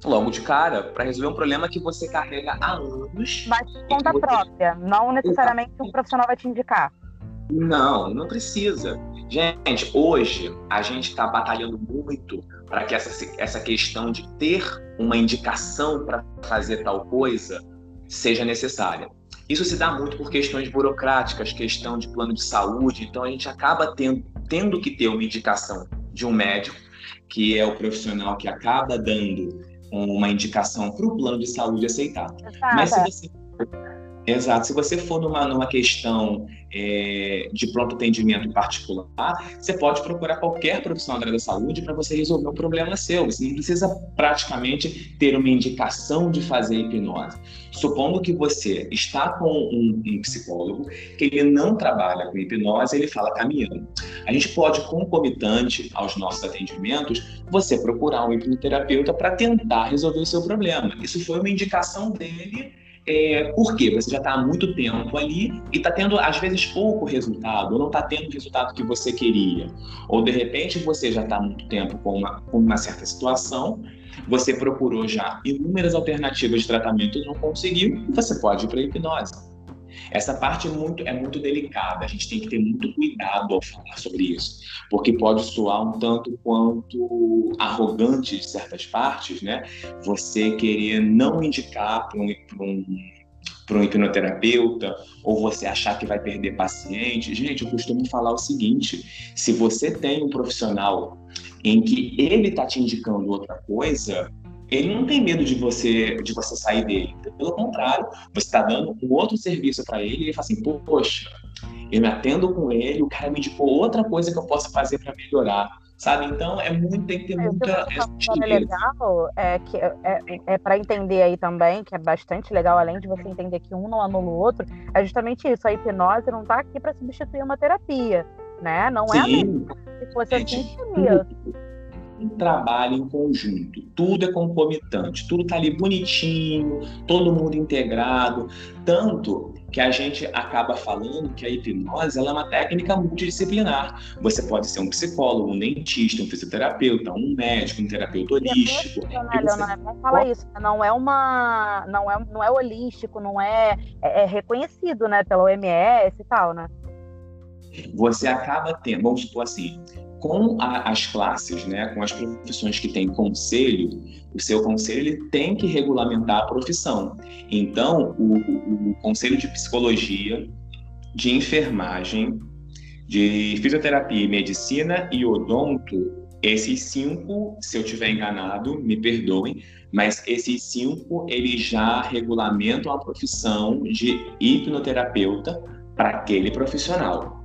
[0.04, 3.46] logo de cara para resolver um problema que você carrega há anos.
[3.48, 4.20] Mas conta você...
[4.20, 6.92] própria, não necessariamente um profissional vai te indicar.
[7.50, 8.98] Não, não precisa.
[9.28, 14.64] Gente, hoje a gente está batalhando muito para que essa, essa questão de ter
[14.98, 17.60] uma indicação para fazer tal coisa
[18.08, 19.08] seja necessária.
[19.48, 23.48] Isso se dá muito por questões burocráticas, questão de plano de saúde, então a gente
[23.48, 26.76] acaba tendo, tendo que ter uma indicação de um médico,
[27.28, 32.34] que é o profissional que acaba dando uma indicação para o plano de saúde aceitar.
[32.74, 33.30] Mas se você
[34.26, 34.66] Exato.
[34.66, 39.06] Se você for numa, numa questão é, de pronto atendimento particular,
[39.58, 43.26] você pode procurar qualquer profissional da área da saúde para você resolver um problema seu.
[43.26, 47.38] Você não precisa praticamente ter uma indicação de fazer hipnose.
[47.70, 53.06] Supondo que você está com um, um psicólogo que ele não trabalha com hipnose, ele
[53.06, 53.86] fala caminhando.
[54.26, 60.26] A gente pode, concomitante aos nossos atendimentos, você procurar um hipnoterapeuta para tentar resolver o
[60.26, 60.92] seu problema.
[61.00, 63.94] Isso foi uma indicação dele é, por quê?
[63.94, 67.78] Você já está há muito tempo ali e está tendo, às vezes, pouco resultado, ou
[67.78, 69.68] não está tendo o resultado que você queria.
[70.08, 73.80] Ou, de repente, você já está há muito tempo com uma, com uma certa situação,
[74.26, 78.80] você procurou já inúmeras alternativas de tratamento e não conseguiu, e você pode ir para
[78.80, 79.45] a hipnose.
[80.10, 83.62] Essa parte é muito, é muito delicada, a gente tem que ter muito cuidado ao
[83.62, 89.64] falar sobre isso, porque pode soar um tanto quanto arrogante de certas partes, né?
[90.04, 92.84] Você querer não indicar para um, um
[93.66, 94.94] para um hipnoterapeuta,
[95.24, 97.34] ou você achar que vai perder paciente.
[97.34, 101.18] Gente, eu costumo falar o seguinte: se você tem um profissional
[101.64, 104.30] em que ele está te indicando outra coisa,
[104.70, 107.16] ele não tem medo de você de você sair dele.
[107.38, 111.30] Pelo contrário, você está dando um outro serviço para ele e ele fala assim, poxa,
[111.90, 114.98] eu me atendo com ele, o cara me indicou outra coisa que eu posso fazer
[114.98, 115.78] para melhorar.
[115.96, 116.26] Sabe?
[116.26, 117.86] Então é muito, tem que ter é, muita.
[118.42, 122.76] É legal é que é, é, é para entender aí também, que é bastante legal,
[122.76, 125.66] além de você entender que um não anula o outro, é justamente isso.
[125.66, 128.26] A hipnose não está aqui para substituir uma terapia,
[128.60, 128.90] né?
[128.90, 129.66] Não é Sim.
[129.70, 131.26] é se fosse assim, seria
[132.18, 138.48] um trabalho em conjunto, tudo é concomitante, tudo está ali bonitinho, todo mundo integrado,
[138.84, 144.00] tanto que a gente acaba falando que a hipnose é uma técnica multidisciplinar.
[144.22, 149.06] Você pode ser um psicólogo, um dentista, um fisioterapeuta, um médico, um terapeuta holístico.
[149.06, 149.76] Né, você...
[149.76, 150.60] Não fala isso, né?
[150.60, 155.42] não é uma, não é, não é holístico, não é, é, é reconhecido, né, pela
[155.42, 156.68] OMS e tal, né?
[157.94, 159.78] Você acaba tendo, vamos supor assim,
[160.20, 163.90] com a, as classes, né, com as profissões que têm conselho,
[164.34, 167.16] o seu conselho ele tem que regulamentar a profissão.
[167.50, 170.48] Então, o, o, o conselho de psicologia,
[171.14, 172.38] de enfermagem,
[173.08, 179.62] de fisioterapia e medicina e odonto, esses cinco, se eu tiver enganado, me perdoem,
[179.92, 185.62] mas esses cinco eles já regulamentam a profissão de hipnoterapeuta
[185.96, 187.35] para aquele profissional.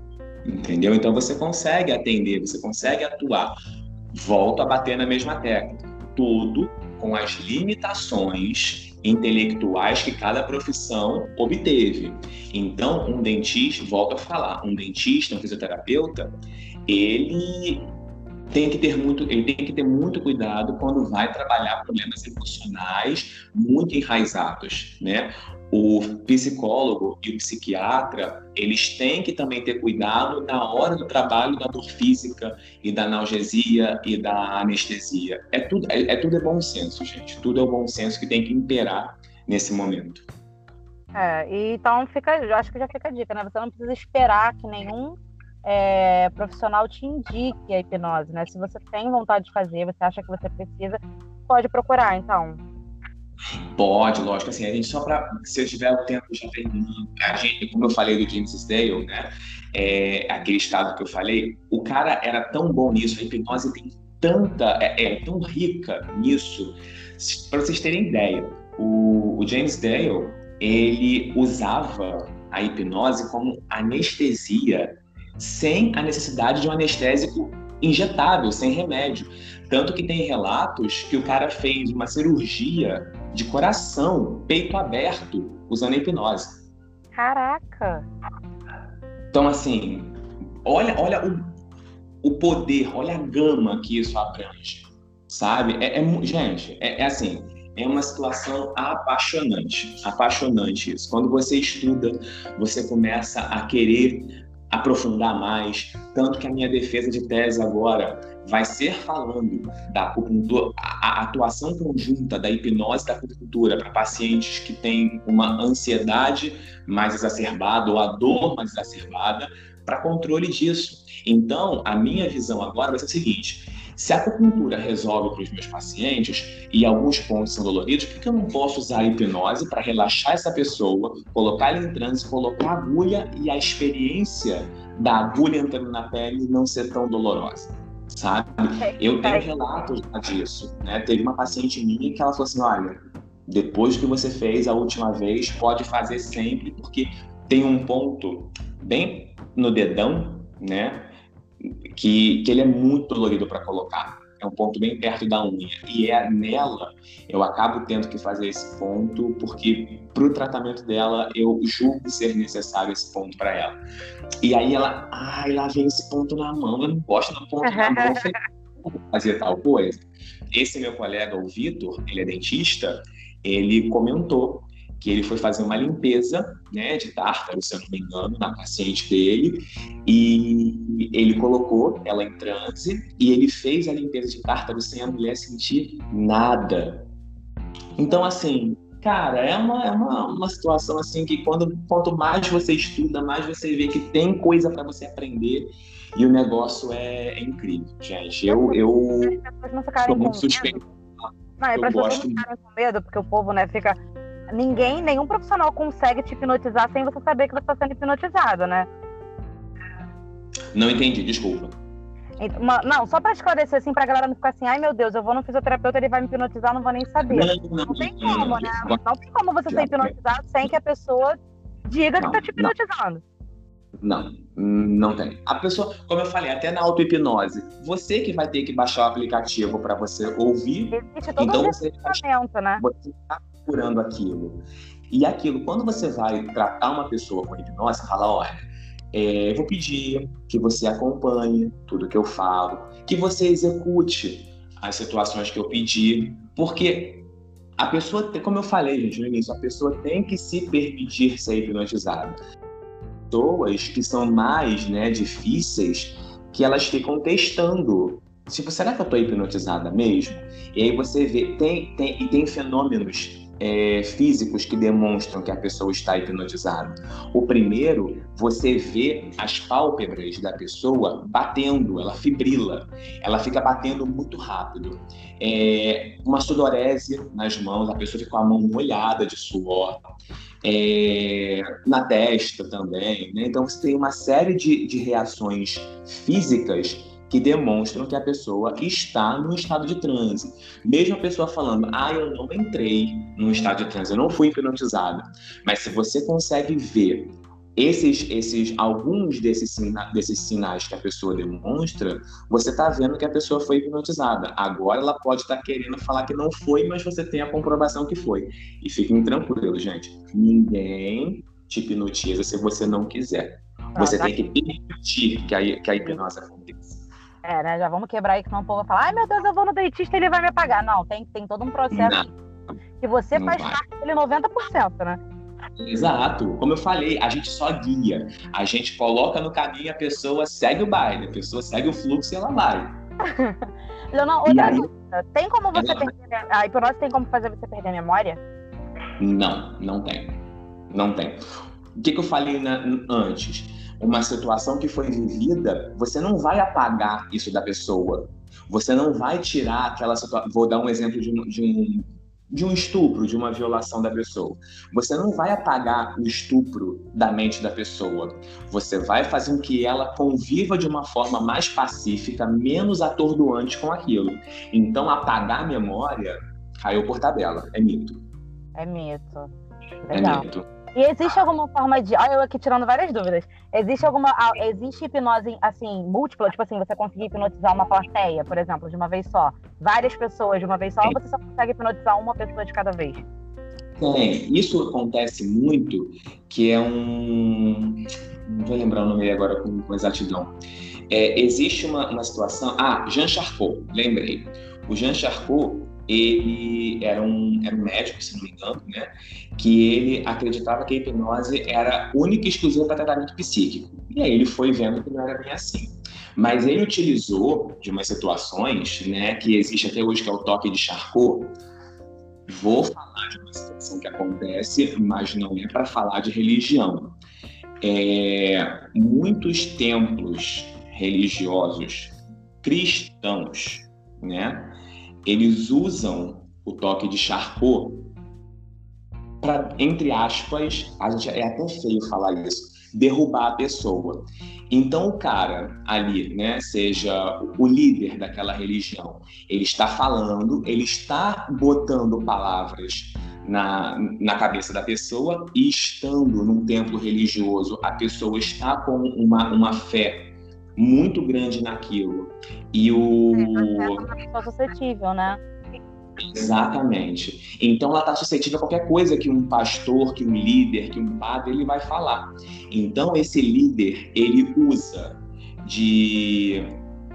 [0.45, 0.93] Entendeu?
[0.95, 3.55] Então você consegue atender, você consegue atuar.
[4.13, 5.77] Volto a bater na mesma tecla.
[6.15, 6.69] Tudo
[6.99, 12.13] com as limitações intelectuais que cada profissão obteve.
[12.53, 16.31] Então, um dentista, volto a falar, um dentista, um fisioterapeuta,
[16.87, 17.81] ele
[18.51, 23.49] tem que ter muito, ele tem que ter muito cuidado quando vai trabalhar problemas emocionais
[23.55, 25.33] muito enraizados, né?
[25.71, 31.55] O psicólogo e o psiquiatra, eles têm que também ter cuidado na hora do trabalho
[31.57, 35.41] da dor física e da analgesia e da anestesia.
[35.51, 37.39] É tudo é, é tudo é bom senso, gente.
[37.41, 39.17] Tudo é o bom senso que tem que imperar
[39.47, 40.21] nesse momento.
[41.13, 43.43] É, então fica, acho que já fica a dica, né?
[43.43, 45.15] Você não precisa esperar que nenhum
[45.63, 48.45] é, profissional te indique a hipnose, né?
[48.45, 50.97] Se você tem vontade de fazer, você acha que você precisa,
[51.47, 52.70] pode procurar, então.
[53.75, 57.35] Pode, lógico, assim, a gente só para se eu tiver o tempo já terminando, a
[57.35, 59.31] gente, como eu falei do James Dale, né,
[59.73, 63.91] é, aquele estado que eu falei, o cara era tão bom nisso, a hipnose tem
[64.19, 66.75] tanta, é, é tão rica nisso,
[67.49, 68.45] para vocês terem ideia,
[68.77, 70.27] o, o James Dale,
[70.59, 74.97] ele usava a hipnose como anestesia,
[75.37, 77.49] sem a necessidade de um anestésico
[77.81, 79.27] injetável, sem remédio.
[79.71, 85.93] Tanto que tem relatos que o cara fez uma cirurgia de coração, peito aberto, usando
[85.93, 86.69] a hipnose.
[87.11, 88.05] Caraca!
[89.29, 90.03] Então, assim,
[90.65, 91.39] olha, olha o,
[92.21, 94.85] o poder, olha a gama que isso abrange,
[95.29, 95.77] sabe?
[95.81, 97.41] É, é gente, é, é assim,
[97.77, 101.09] é uma situação apaixonante, apaixonante isso.
[101.09, 102.19] Quando você estuda,
[102.59, 108.65] você começa a querer aprofundar mais, tanto que a minha defesa de tese agora vai
[108.65, 110.13] ser falando da
[110.77, 116.53] a atuação conjunta da hipnose da acupuntura para pacientes que têm uma ansiedade
[116.85, 119.49] mais exacerbada ou a dor mais exacerbada,
[119.85, 121.05] para controle disso.
[121.25, 125.51] Então, a minha visão agora vai ser a seguinte: se a acupuntura resolve para os
[125.51, 129.69] meus pacientes e alguns pontos são doloridos, por que eu não posso usar a hipnose
[129.69, 135.17] para relaxar essa pessoa, colocar ela em transe, colocar a agulha e a experiência da
[135.17, 137.80] agulha entrando na pele não ser tão dolorosa?
[138.15, 138.49] Sabe?
[138.99, 140.75] Eu tenho relatos disso.
[140.83, 140.99] Né?
[141.01, 142.99] Teve uma paciente minha que ela falou assim: olha,
[143.47, 147.07] depois que você fez a última vez, pode fazer sempre, porque
[147.47, 148.51] tem um ponto
[148.83, 151.11] bem no dedão, né?
[151.95, 154.20] que, que ele é muito dolorido para colocar.
[154.41, 155.69] É um ponto bem perto da unha.
[155.87, 156.93] E é nela,
[157.29, 162.35] eu acabo tendo que fazer esse ponto, porque para o tratamento dela, eu julgo ser
[162.35, 163.79] necessário esse ponto para ela.
[164.41, 167.69] E aí ela, ai, lá vem esse ponto na mão, eu não gosto do ponto
[167.69, 168.13] na mão,
[169.11, 169.99] fazer tal coisa.
[170.53, 173.03] Esse meu colega, o Vitor, ele é dentista,
[173.43, 174.63] ele comentou
[175.01, 178.53] que ele foi fazer uma limpeza né, de tártaro, se eu não me engano, na
[178.53, 179.65] paciente dele,
[180.07, 185.07] e ele colocou ela em transe e ele fez a limpeza de tártaro sem a
[185.07, 187.07] mulher sentir nada.
[187.97, 192.73] Então, assim, cara, é uma, é uma, uma situação assim que quando, quanto mais você
[192.73, 195.67] estuda, mais você vê que tem coisa para você aprender
[196.15, 198.45] e o negócio é, é incrível, gente.
[198.45, 199.19] Eu, eu
[199.97, 200.85] estou muito suspeito.
[201.59, 203.93] Não, é as pessoas não ficarem com medo, porque o povo, né, fica
[204.51, 208.87] ninguém, nenhum profissional consegue te hipnotizar sem você saber que você está sendo hipnotizado, né?
[210.75, 211.69] Não entendi, desculpa.
[212.83, 215.33] Não, só para esclarecer assim, pra galera não ficar assim, ai meu Deus, eu vou
[215.33, 217.35] no fisioterapeuta, ele vai me hipnotizar, não vou nem saber.
[217.35, 218.71] Não, não, não tem como, né?
[218.87, 221.37] Não tem como você ser hipnotizado sem que a pessoa
[221.87, 223.21] diga que tá te hipnotizando.
[224.01, 225.39] Não, não tem.
[225.45, 229.11] A pessoa, como eu falei, até na auto-hipnose, você que vai ter que baixar o
[229.11, 230.93] aplicativo para você ouvir.
[231.15, 231.91] Existe todo então você,
[232.61, 232.79] né?
[232.81, 234.63] Você está procurando aquilo.
[235.11, 238.57] E aquilo, quando você vai tratar uma pessoa com hipnose, fala, olha,
[239.13, 244.49] é, eu vou pedir que você acompanhe tudo que eu falo, que você execute
[244.81, 247.23] as situações que eu pedi, porque
[247.77, 251.57] a pessoa, como eu falei, gente, no início, a pessoa tem que se permitir ser
[251.57, 252.35] hipnotizada.
[253.31, 256.17] Pessoas que são mais né, difíceis,
[256.51, 258.21] que elas ficam testando.
[258.49, 260.35] Tipo, será que eu estou hipnotizada mesmo?
[260.75, 265.55] E aí você vê, tem, tem, e tem fenômenos é, físicos que demonstram que a
[265.55, 266.95] pessoa está hipnotizada.
[267.33, 272.89] O primeiro, você vê as pálpebras da pessoa batendo, ela fibrila,
[273.21, 274.99] ela fica batendo muito rápido.
[275.39, 280.01] É, uma sudorese nas mãos, a pessoa fica com a mão molhada de suor.
[280.63, 283.33] É, na testa também.
[283.33, 283.45] Né?
[283.47, 289.39] Então, você tem uma série de, de reações físicas que demonstram que a pessoa está
[289.39, 290.53] no estado de transe.
[290.83, 293.07] Mesmo a pessoa falando, ah, eu não entrei
[293.37, 295.23] no estado de transe, eu não fui hipnotizada.
[295.65, 297.29] Mas se você consegue ver
[297.75, 303.25] esses, esses, alguns desses, sina, desses sinais que a pessoa demonstra, você está vendo que
[303.25, 304.53] a pessoa foi hipnotizada.
[304.57, 308.05] Agora ela pode estar tá querendo falar que não foi, mas você tem a comprovação
[308.05, 308.49] que foi.
[308.83, 310.11] E fiquem tranquilos, gente.
[310.33, 313.61] Ninguém te hipnotiza se você não quiser.
[313.97, 317.09] Você tem que permitir que a, que a hipnose aconteça.
[317.43, 317.79] É, né?
[317.79, 319.65] Já vamos quebrar aí, que senão o povo vai falar, ai meu Deus, eu vou
[319.65, 320.83] no dentista e ele vai me pagar.
[320.83, 322.29] Não, tem, tem todo um processo
[322.67, 323.71] não, que você faz vai.
[323.71, 325.40] parte dele 90%, né?
[325.79, 326.55] Exato.
[326.59, 328.27] Como eu falei, a gente só guia.
[328.53, 332.33] A gente coloca no caminho, a pessoa segue o baile, a pessoa segue o fluxo
[332.33, 332.93] e ela vai.
[334.11, 335.25] Leonão, outra aí, dúvida.
[335.33, 335.99] Tem como você ela...
[335.99, 336.47] perder.
[336.49, 338.37] A hipnose tem como fazer você perder a memória?
[339.19, 340.29] Não, não tem.
[340.93, 341.37] Não tem.
[341.95, 343.69] O que, que eu falei na, antes?
[344.01, 348.27] uma situação que foi vivida, você não vai apagar isso da pessoa.
[348.69, 350.49] Você não vai tirar aquela situação.
[350.51, 352.03] Vou dar um exemplo de um, de um,
[352.51, 354.57] de um estupro, de uma violação da pessoa.
[354.93, 358.35] Você não vai apagar o estupro da mente da pessoa.
[358.71, 363.91] Você vai fazer com que ela conviva de uma forma mais pacífica, menos atordoante com
[363.91, 364.31] aquilo.
[364.73, 366.37] Então, apagar a memória
[366.81, 367.69] caiu por tabela.
[367.73, 368.21] É mito.
[368.75, 369.49] É mito.
[370.09, 370.41] É Legal.
[370.41, 370.80] É mito.
[370.95, 372.15] E existe alguma forma de.
[372.15, 373.47] Olha, eu aqui tirando várias dúvidas.
[373.73, 374.35] Existe alguma.
[374.57, 376.49] Existe hipnose, assim, múltipla?
[376.49, 379.51] Tipo assim, você conseguir hipnotizar uma plateia, por exemplo, de uma vez só?
[379.79, 382.91] Várias pessoas de uma vez só, ou você só consegue hipnotizar uma pessoa de cada
[382.91, 383.15] vez?
[383.99, 384.53] Tem.
[384.53, 386.11] Isso acontece muito,
[386.49, 388.03] que é um.
[388.49, 390.55] Não vou lembrar o nome agora com, com exatidão.
[391.09, 392.75] É, existe uma, uma situação.
[392.77, 394.45] Ah, Jean Charcot, lembrei.
[394.89, 395.77] O Jean Charcot,
[396.07, 399.07] ele era um, era um médico, se não me engano, né?
[399.57, 403.89] Que ele acreditava que a hipnose era única e exclusiva para tratamento psíquico.
[404.15, 405.89] E aí ele foi vendo que não era bem assim.
[406.35, 410.69] Mas ele utilizou de umas situações, né, que existe até hoje, que é o toque
[410.69, 411.45] de Charcot.
[412.61, 417.13] Vou falar de uma situação que acontece, mas não é para falar de religião.
[417.83, 422.11] É, muitos templos religiosos
[422.61, 423.89] cristãos,
[424.21, 424.70] né,
[425.25, 427.93] eles usam o toque de Charcot
[429.41, 434.23] para, entre aspas, a gente é até feio falar isso, derrubar a pessoa.
[434.69, 439.19] Então o cara ali, né, seja o líder daquela religião,
[439.49, 443.13] ele está falando, ele está botando palavras
[443.47, 449.51] na, na cabeça da pessoa e estando num templo religioso, a pessoa está com uma,
[449.51, 450.30] uma fé
[450.75, 452.29] muito grande naquilo.
[452.73, 453.33] E o.
[453.35, 455.39] É, pessoa suscetível, né?
[456.35, 457.57] Exatamente.
[457.61, 461.17] Então ela está suscetível a qualquer coisa que um pastor, que um líder, que um
[461.17, 462.33] padre ele vai falar.
[462.71, 465.19] Então esse líder ele usa
[465.65, 466.63] de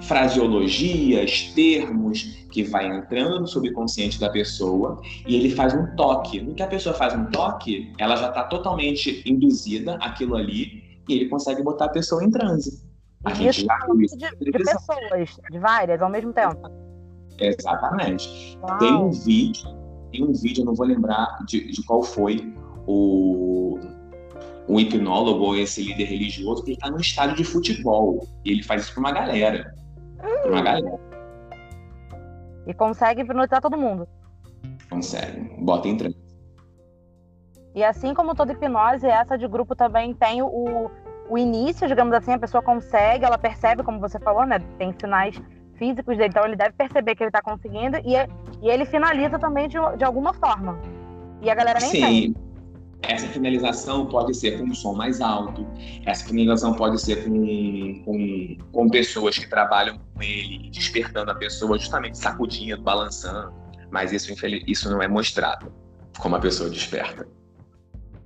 [0.01, 6.41] fraseologias, termos que vai entrando no subconsciente da pessoa e ele faz um toque.
[6.41, 11.15] No que a pessoa faz um toque, ela já está totalmente induzida aquilo ali e
[11.15, 12.86] ele consegue botar a pessoa em transe.
[13.27, 16.71] A gente já viu isso de, de pessoas, de várias ao mesmo tempo.
[17.39, 18.57] Exatamente.
[18.63, 18.79] Uau.
[18.79, 19.69] Tem um vídeo,
[20.13, 22.55] tem um vídeo, eu não vou lembrar de, de qual foi
[22.87, 23.81] o,
[24.69, 28.25] o hipnólogo ou esse líder religioso, que está num estádio de futebol.
[28.45, 29.75] E ele faz isso para uma galera.
[30.19, 31.01] Pra uma galera.
[32.65, 34.09] E consegue hipnotizar todo mundo.
[34.89, 35.41] Consegue.
[35.65, 36.17] Bota em transe.
[37.75, 40.91] E assim como toda hipnose, essa de grupo também tem o,
[41.29, 44.59] o início, digamos assim, a pessoa consegue, ela percebe, como você falou, né?
[44.79, 45.41] Tem sinais
[45.77, 48.15] físicos dele, então ele deve perceber que ele está conseguindo e,
[48.63, 50.81] e ele finaliza também de, de alguma forma.
[51.43, 52.35] E a galera nem Sim.
[53.03, 55.67] Essa finalização pode ser com um som mais alto,
[56.05, 61.79] essa finalização pode ser com, com, com pessoas que trabalham com ele, despertando a pessoa,
[61.79, 63.53] justamente sacudindo, balançando,
[63.91, 64.33] mas isso,
[64.67, 65.73] isso não é mostrado
[66.19, 67.29] como a pessoa desperta.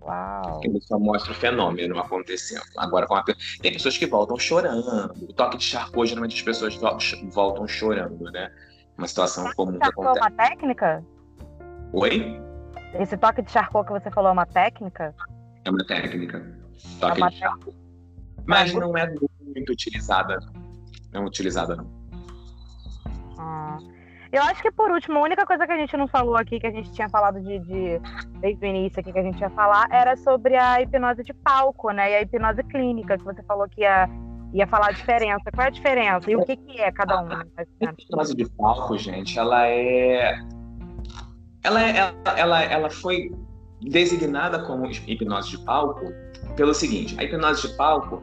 [0.03, 0.61] Uau.
[0.65, 2.63] Ele só mostra o fenômeno acontecendo.
[2.77, 3.25] Agora, a...
[3.61, 5.13] tem pessoas que voltam chorando.
[5.23, 6.79] O toque de Charcot, geralmente as pessoas
[7.33, 8.51] voltam chorando, né?
[8.97, 10.19] Uma situação comum que acontece.
[10.19, 11.05] É uma técnica?
[11.93, 12.41] Oi?
[12.99, 15.15] Esse toque de Charcot que você falou é uma técnica?
[15.65, 16.59] É uma técnica.
[16.99, 17.77] Toque é uma de Charcot.
[18.47, 20.39] Mas não é muito utilizada.
[21.13, 21.91] Não é utilizada, não.
[23.39, 23.79] Ah.
[24.33, 26.67] Eu acho que por último, a única coisa que a gente não falou aqui, que
[26.67, 28.01] a gente tinha falado de, de
[28.39, 31.91] desde o início aqui que a gente ia falar, era sobre a hipnose de palco,
[31.91, 32.13] né?
[32.13, 34.09] E a hipnose clínica, que você falou que ia,
[34.53, 35.51] ia falar a diferença.
[35.53, 36.31] Qual é a diferença?
[36.31, 37.33] E o que, que é cada um?
[37.33, 37.45] A
[37.99, 40.39] hipnose de palco, gente, ela é.
[41.65, 43.33] Ela, é, ela, ela, ela foi
[43.83, 46.05] designada como hipnose de palco
[46.55, 48.23] pelo seguinte: a hipnose de palco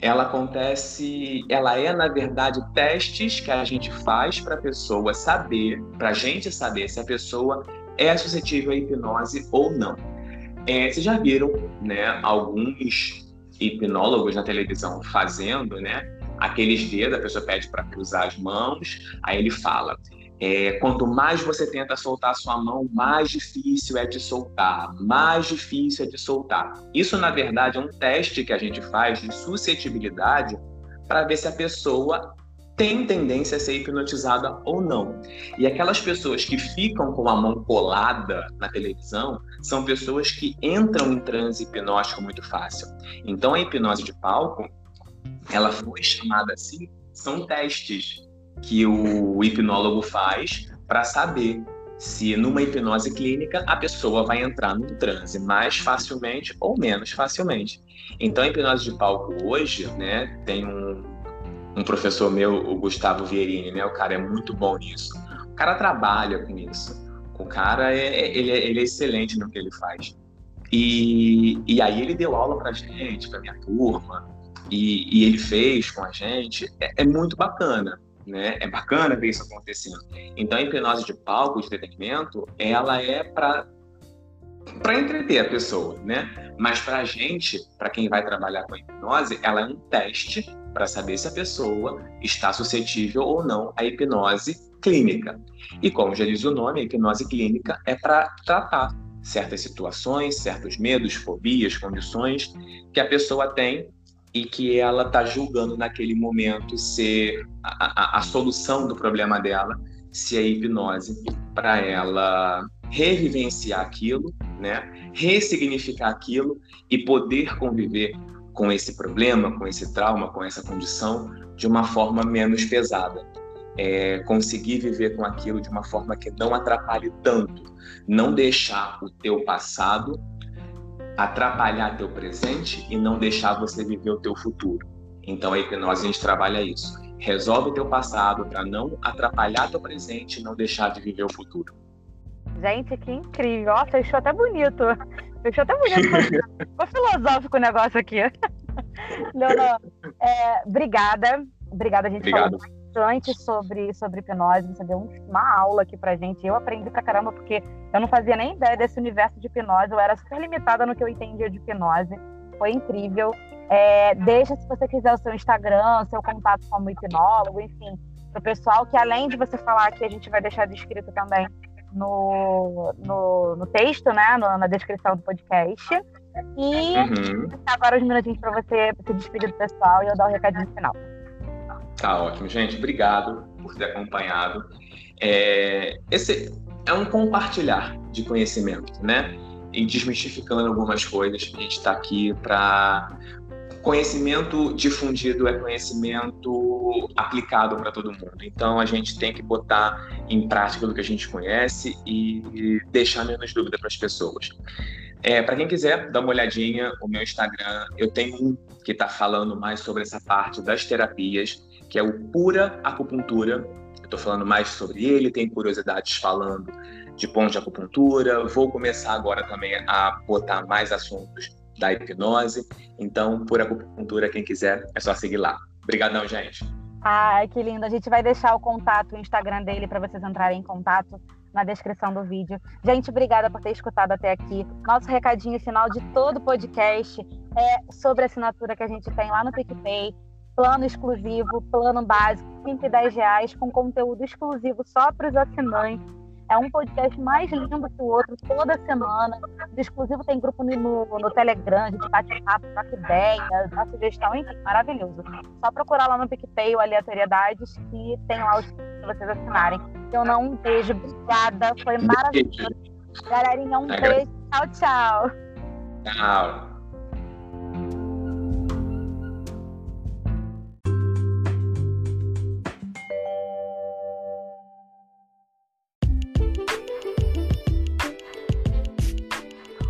[0.00, 5.82] ela acontece, ela é na verdade testes que a gente faz para a pessoa saber,
[5.98, 7.64] para a gente saber se a pessoa
[7.96, 9.96] é suscetível à hipnose ou não.
[10.66, 11.50] É, vocês já viram,
[11.82, 13.26] né, alguns
[13.60, 19.38] hipnólogos na televisão fazendo, né, aqueles dedos, a pessoa pede para cruzar as mãos, aí
[19.38, 19.98] ele fala:
[20.40, 26.04] é, quanto mais você tenta soltar sua mão, mais difícil é de soltar, mais difícil
[26.04, 26.72] é de soltar.
[26.94, 30.56] Isso, na verdade, é um teste que a gente faz de suscetibilidade
[31.06, 32.34] para ver se a pessoa
[32.76, 35.20] tem tendência a ser hipnotizada ou não.
[35.58, 41.12] E aquelas pessoas que ficam com a mão colada na televisão são pessoas que entram
[41.12, 42.86] em transe hipnótico muito fácil.
[43.24, 44.68] Então, a hipnose de palco,
[45.50, 48.27] ela foi chamada assim, são testes
[48.62, 51.62] que o hipnólogo faz para saber
[51.98, 57.82] se numa hipnose clínica a pessoa vai entrar num transe mais facilmente ou menos facilmente.
[58.20, 61.02] Então, a hipnose de palco hoje, né, tem um,
[61.76, 65.12] um professor meu, o Gustavo Vierini, né, o cara é muito bom nisso.
[65.46, 66.96] O cara trabalha com isso.
[67.36, 70.16] O cara é, é ele, é, ele é excelente no que ele faz.
[70.70, 74.28] E, e aí ele deu aula pra gente, pra minha turma,
[74.70, 76.70] e, e ele fez com a gente.
[76.80, 77.98] É, é muito bacana
[78.28, 78.58] né?
[78.60, 79.98] É bacana ver isso acontecendo.
[80.36, 83.66] Então, a hipnose de palco, de entretenimento, ela é para
[84.82, 86.52] para entreter a pessoa, né?
[86.58, 90.44] Mas para a gente, para quem vai trabalhar com a hipnose, ela é um teste
[90.74, 95.40] para saber se a pessoa está suscetível ou não à hipnose clínica.
[95.82, 100.78] E como já diz o nome, a hipnose clínica é para tratar certas situações, certos
[100.78, 102.52] medos, fobias, condições
[102.92, 103.88] que a pessoa tem
[104.32, 109.80] e que ela está julgando naquele momento ser a, a, a, solução do problema dela,
[110.12, 111.22] se é hipnose,
[111.54, 115.10] para ela revivenciar aquilo, né?
[115.14, 116.60] ressignificar aquilo
[116.90, 118.12] e poder conviver
[118.52, 123.26] com esse problema, com esse trauma, com essa condição de uma forma menos pesada.
[123.80, 127.62] É, conseguir viver com aquilo de uma forma que não atrapalhe tanto,
[128.08, 130.20] não deixar o teu passado
[131.18, 134.86] atrapalhar teu presente e não deixar você viver o teu futuro.
[135.24, 136.96] Então a hipnose a gente trabalha isso.
[137.18, 141.32] Resolve o teu passado para não atrapalhar teu presente e não deixar de viver o
[141.32, 141.74] futuro.
[142.62, 143.74] Gente, que incrível.
[143.76, 144.84] Ó, fechou até bonito.
[145.42, 146.08] Fechou até bonito.
[146.62, 148.18] Ficou filosófico o negócio aqui.
[149.34, 149.80] Leonor,
[150.22, 151.44] é, obrigada.
[151.72, 152.58] Obrigada, a gente Obrigado.
[152.58, 156.46] falou bastante sobre, sobre hipnose, você deu uma aula aqui pra gente.
[156.46, 157.62] Eu aprendi pra caramba, porque
[157.92, 161.02] eu não fazia nem ideia desse universo de hipnose, eu era super limitada no que
[161.02, 162.14] eu entendia de hipnose.
[162.58, 163.32] Foi incrível.
[163.70, 167.98] É, deixa, se você quiser, o seu Instagram, seu contato como hipnólogo, enfim,
[168.32, 171.46] pro pessoal, que além de você falar aqui, a gente vai deixar descrito também
[171.92, 175.94] no, no, no texto, né, no, na descrição do podcast.
[176.56, 177.48] E uhum.
[177.66, 180.66] agora os minutinhos para você se despedir do pessoal e eu dar o um recadinho
[180.72, 180.94] final.
[181.98, 182.76] Tá ótimo, gente.
[182.76, 184.64] Obrigado por ter acompanhado.
[185.20, 186.52] É, esse
[186.86, 189.36] é um compartilhar de conhecimento, né?
[189.72, 191.52] E desmistificando algumas coisas.
[191.54, 193.18] A gente está aqui para
[193.82, 198.36] conhecimento difundido é conhecimento aplicado para todo mundo.
[198.42, 203.24] Então a gente tem que botar em prática o que a gente conhece e deixar
[203.24, 204.50] menos dúvida para as pessoas.
[205.22, 209.08] É, para quem quiser dar uma olhadinha, o meu Instagram, eu tenho um que está
[209.08, 213.66] falando mais sobre essa parte das terapias, que é o Pura Acupuntura.
[213.98, 216.72] Eu estou falando mais sobre ele, tem curiosidades falando
[217.16, 218.46] de ponto de acupuntura.
[218.46, 222.66] Vou começar agora também a botar mais assuntos da hipnose.
[222.98, 225.58] Então, Pura Acupuntura, quem quiser, é só seguir lá.
[225.82, 226.64] Obrigadão, gente.
[227.02, 227.84] Ai, que lindo.
[227.84, 231.20] A gente vai deixar o contato, o Instagram dele, para vocês entrarem em contato
[231.52, 232.60] na descrição do vídeo.
[232.84, 234.66] Gente, obrigada por ter escutado até aqui.
[234.86, 237.20] Nosso recadinho final de todo o podcast
[237.56, 240.14] é sobre a assinatura que a gente tem lá no PicPay.
[240.58, 246.12] Plano exclusivo, plano básico, 110 reais, com conteúdo exclusivo só para os assinantes.
[246.50, 249.38] É um podcast mais lindo que o outro, toda semana.
[249.76, 254.34] O exclusivo tem grupo no, no Telegram, a gente bate papo, troca ideia, dá sugestão,
[254.34, 255.22] enfim, maravilhoso.
[255.64, 259.80] Só procurar lá no PicPay o Aleatoriedades que tem lá os para vocês assinarem.
[260.12, 262.74] Eu não um beijo, obrigada, foi maravilhoso.
[263.30, 265.30] Galerinha, um beijo, tchau, tchau.
[266.02, 266.67] Tchau.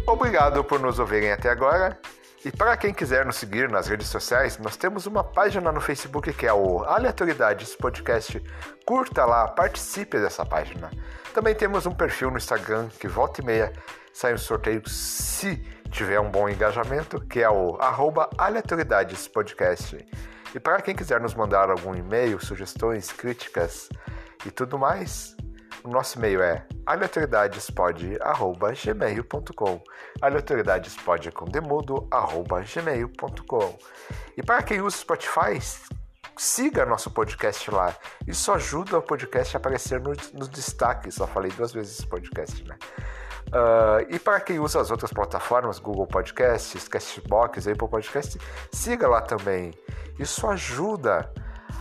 [0.09, 2.01] Obrigado por nos ouvirem até agora.
[2.43, 6.33] E para quem quiser nos seguir nas redes sociais, nós temos uma página no Facebook
[6.33, 8.43] que é o Aleatoriedades Podcast.
[8.87, 10.91] Curta lá, participe dessa página.
[11.35, 13.71] Também temos um perfil no Instagram que volta e meia
[14.11, 15.57] sai um sorteio se
[15.91, 19.99] tiver um bom engajamento, que é o arroba Aleatoriedades Podcast.
[20.55, 23.91] E para quem quiser nos mandar algum e-mail, sugestões, críticas
[24.47, 25.37] e tudo mais,
[25.90, 29.82] nosso e-mail é aleatoriedadespod.gmail.com
[30.20, 33.78] aleatoriedadespod com demudo.gmail.com
[34.36, 35.60] E para quem usa Spotify,
[36.36, 37.94] siga nosso podcast lá.
[38.27, 41.15] Isso ajuda o podcast a aparecer nos, nos destaques.
[41.15, 42.77] Só falei duas vezes esse podcast, né?
[43.48, 48.36] Uh, e para quem usa as outras plataformas, Google Podcasts, Castbox, Apple Podcasts,
[48.73, 49.73] siga lá também.
[50.19, 51.32] Isso ajuda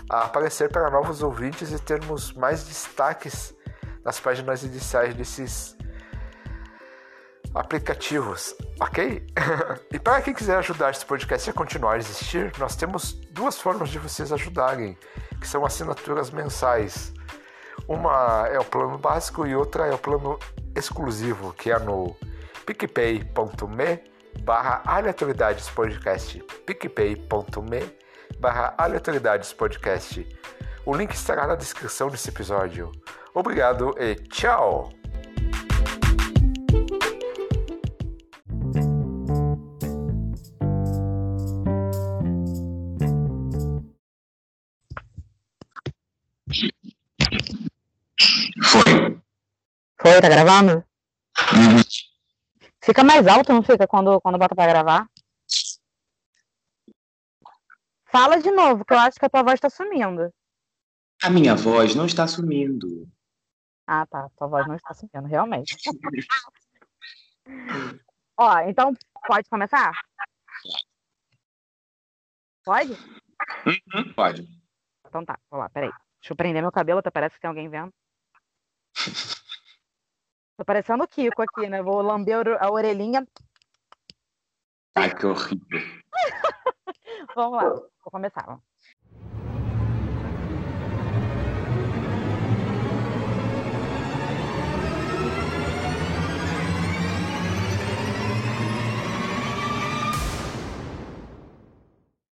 [0.09, 3.53] a aparecer para novos ouvintes e termos mais destaques
[4.07, 5.75] nas páginas iniciais desses
[7.53, 9.27] aplicativos, ok?
[9.91, 13.89] e para quem quiser ajudar esse podcast a continuar a existir, nós temos duas formas
[13.89, 14.97] de vocês ajudarem,
[15.41, 17.13] que são assinaturas mensais.
[17.85, 20.39] Uma é o plano básico e outra é o plano
[20.73, 22.15] exclusivo, que é no
[22.65, 24.03] picpay.me
[24.39, 27.97] barra aleatoriedades podcast picpay.me
[28.39, 30.25] barra aleatoriedades podcast
[30.87, 32.93] o link estará na descrição desse episódio.
[33.39, 34.89] Obrigado e tchau!
[48.63, 49.21] Foi.
[50.01, 50.83] Foi, tá gravando?
[51.53, 51.83] Uhum.
[52.83, 55.07] Fica mais alto, não fica, quando, quando bota pra gravar?
[58.05, 60.33] Fala de novo, que eu acho que a tua voz tá sumindo.
[61.21, 63.07] A minha voz não está sumindo.
[63.87, 64.29] Ah, tá.
[64.37, 65.75] Tua voz não está sumindo, realmente.
[68.37, 68.93] Ó, então
[69.25, 69.93] pode começar?
[72.65, 72.91] Pode?
[73.65, 74.45] Uhum, pode.
[75.07, 75.89] Então tá, vou lá, peraí.
[76.19, 77.93] Deixa eu prender meu cabelo, até parece que tem alguém vendo.
[80.57, 81.81] Tô parecendo o Kiko aqui, né?
[81.81, 83.25] Vou lamber a orelhinha.
[84.95, 85.79] Ai, que horrível.
[87.35, 88.43] Vamos lá, vou começar.
[88.45, 88.66] Vamos.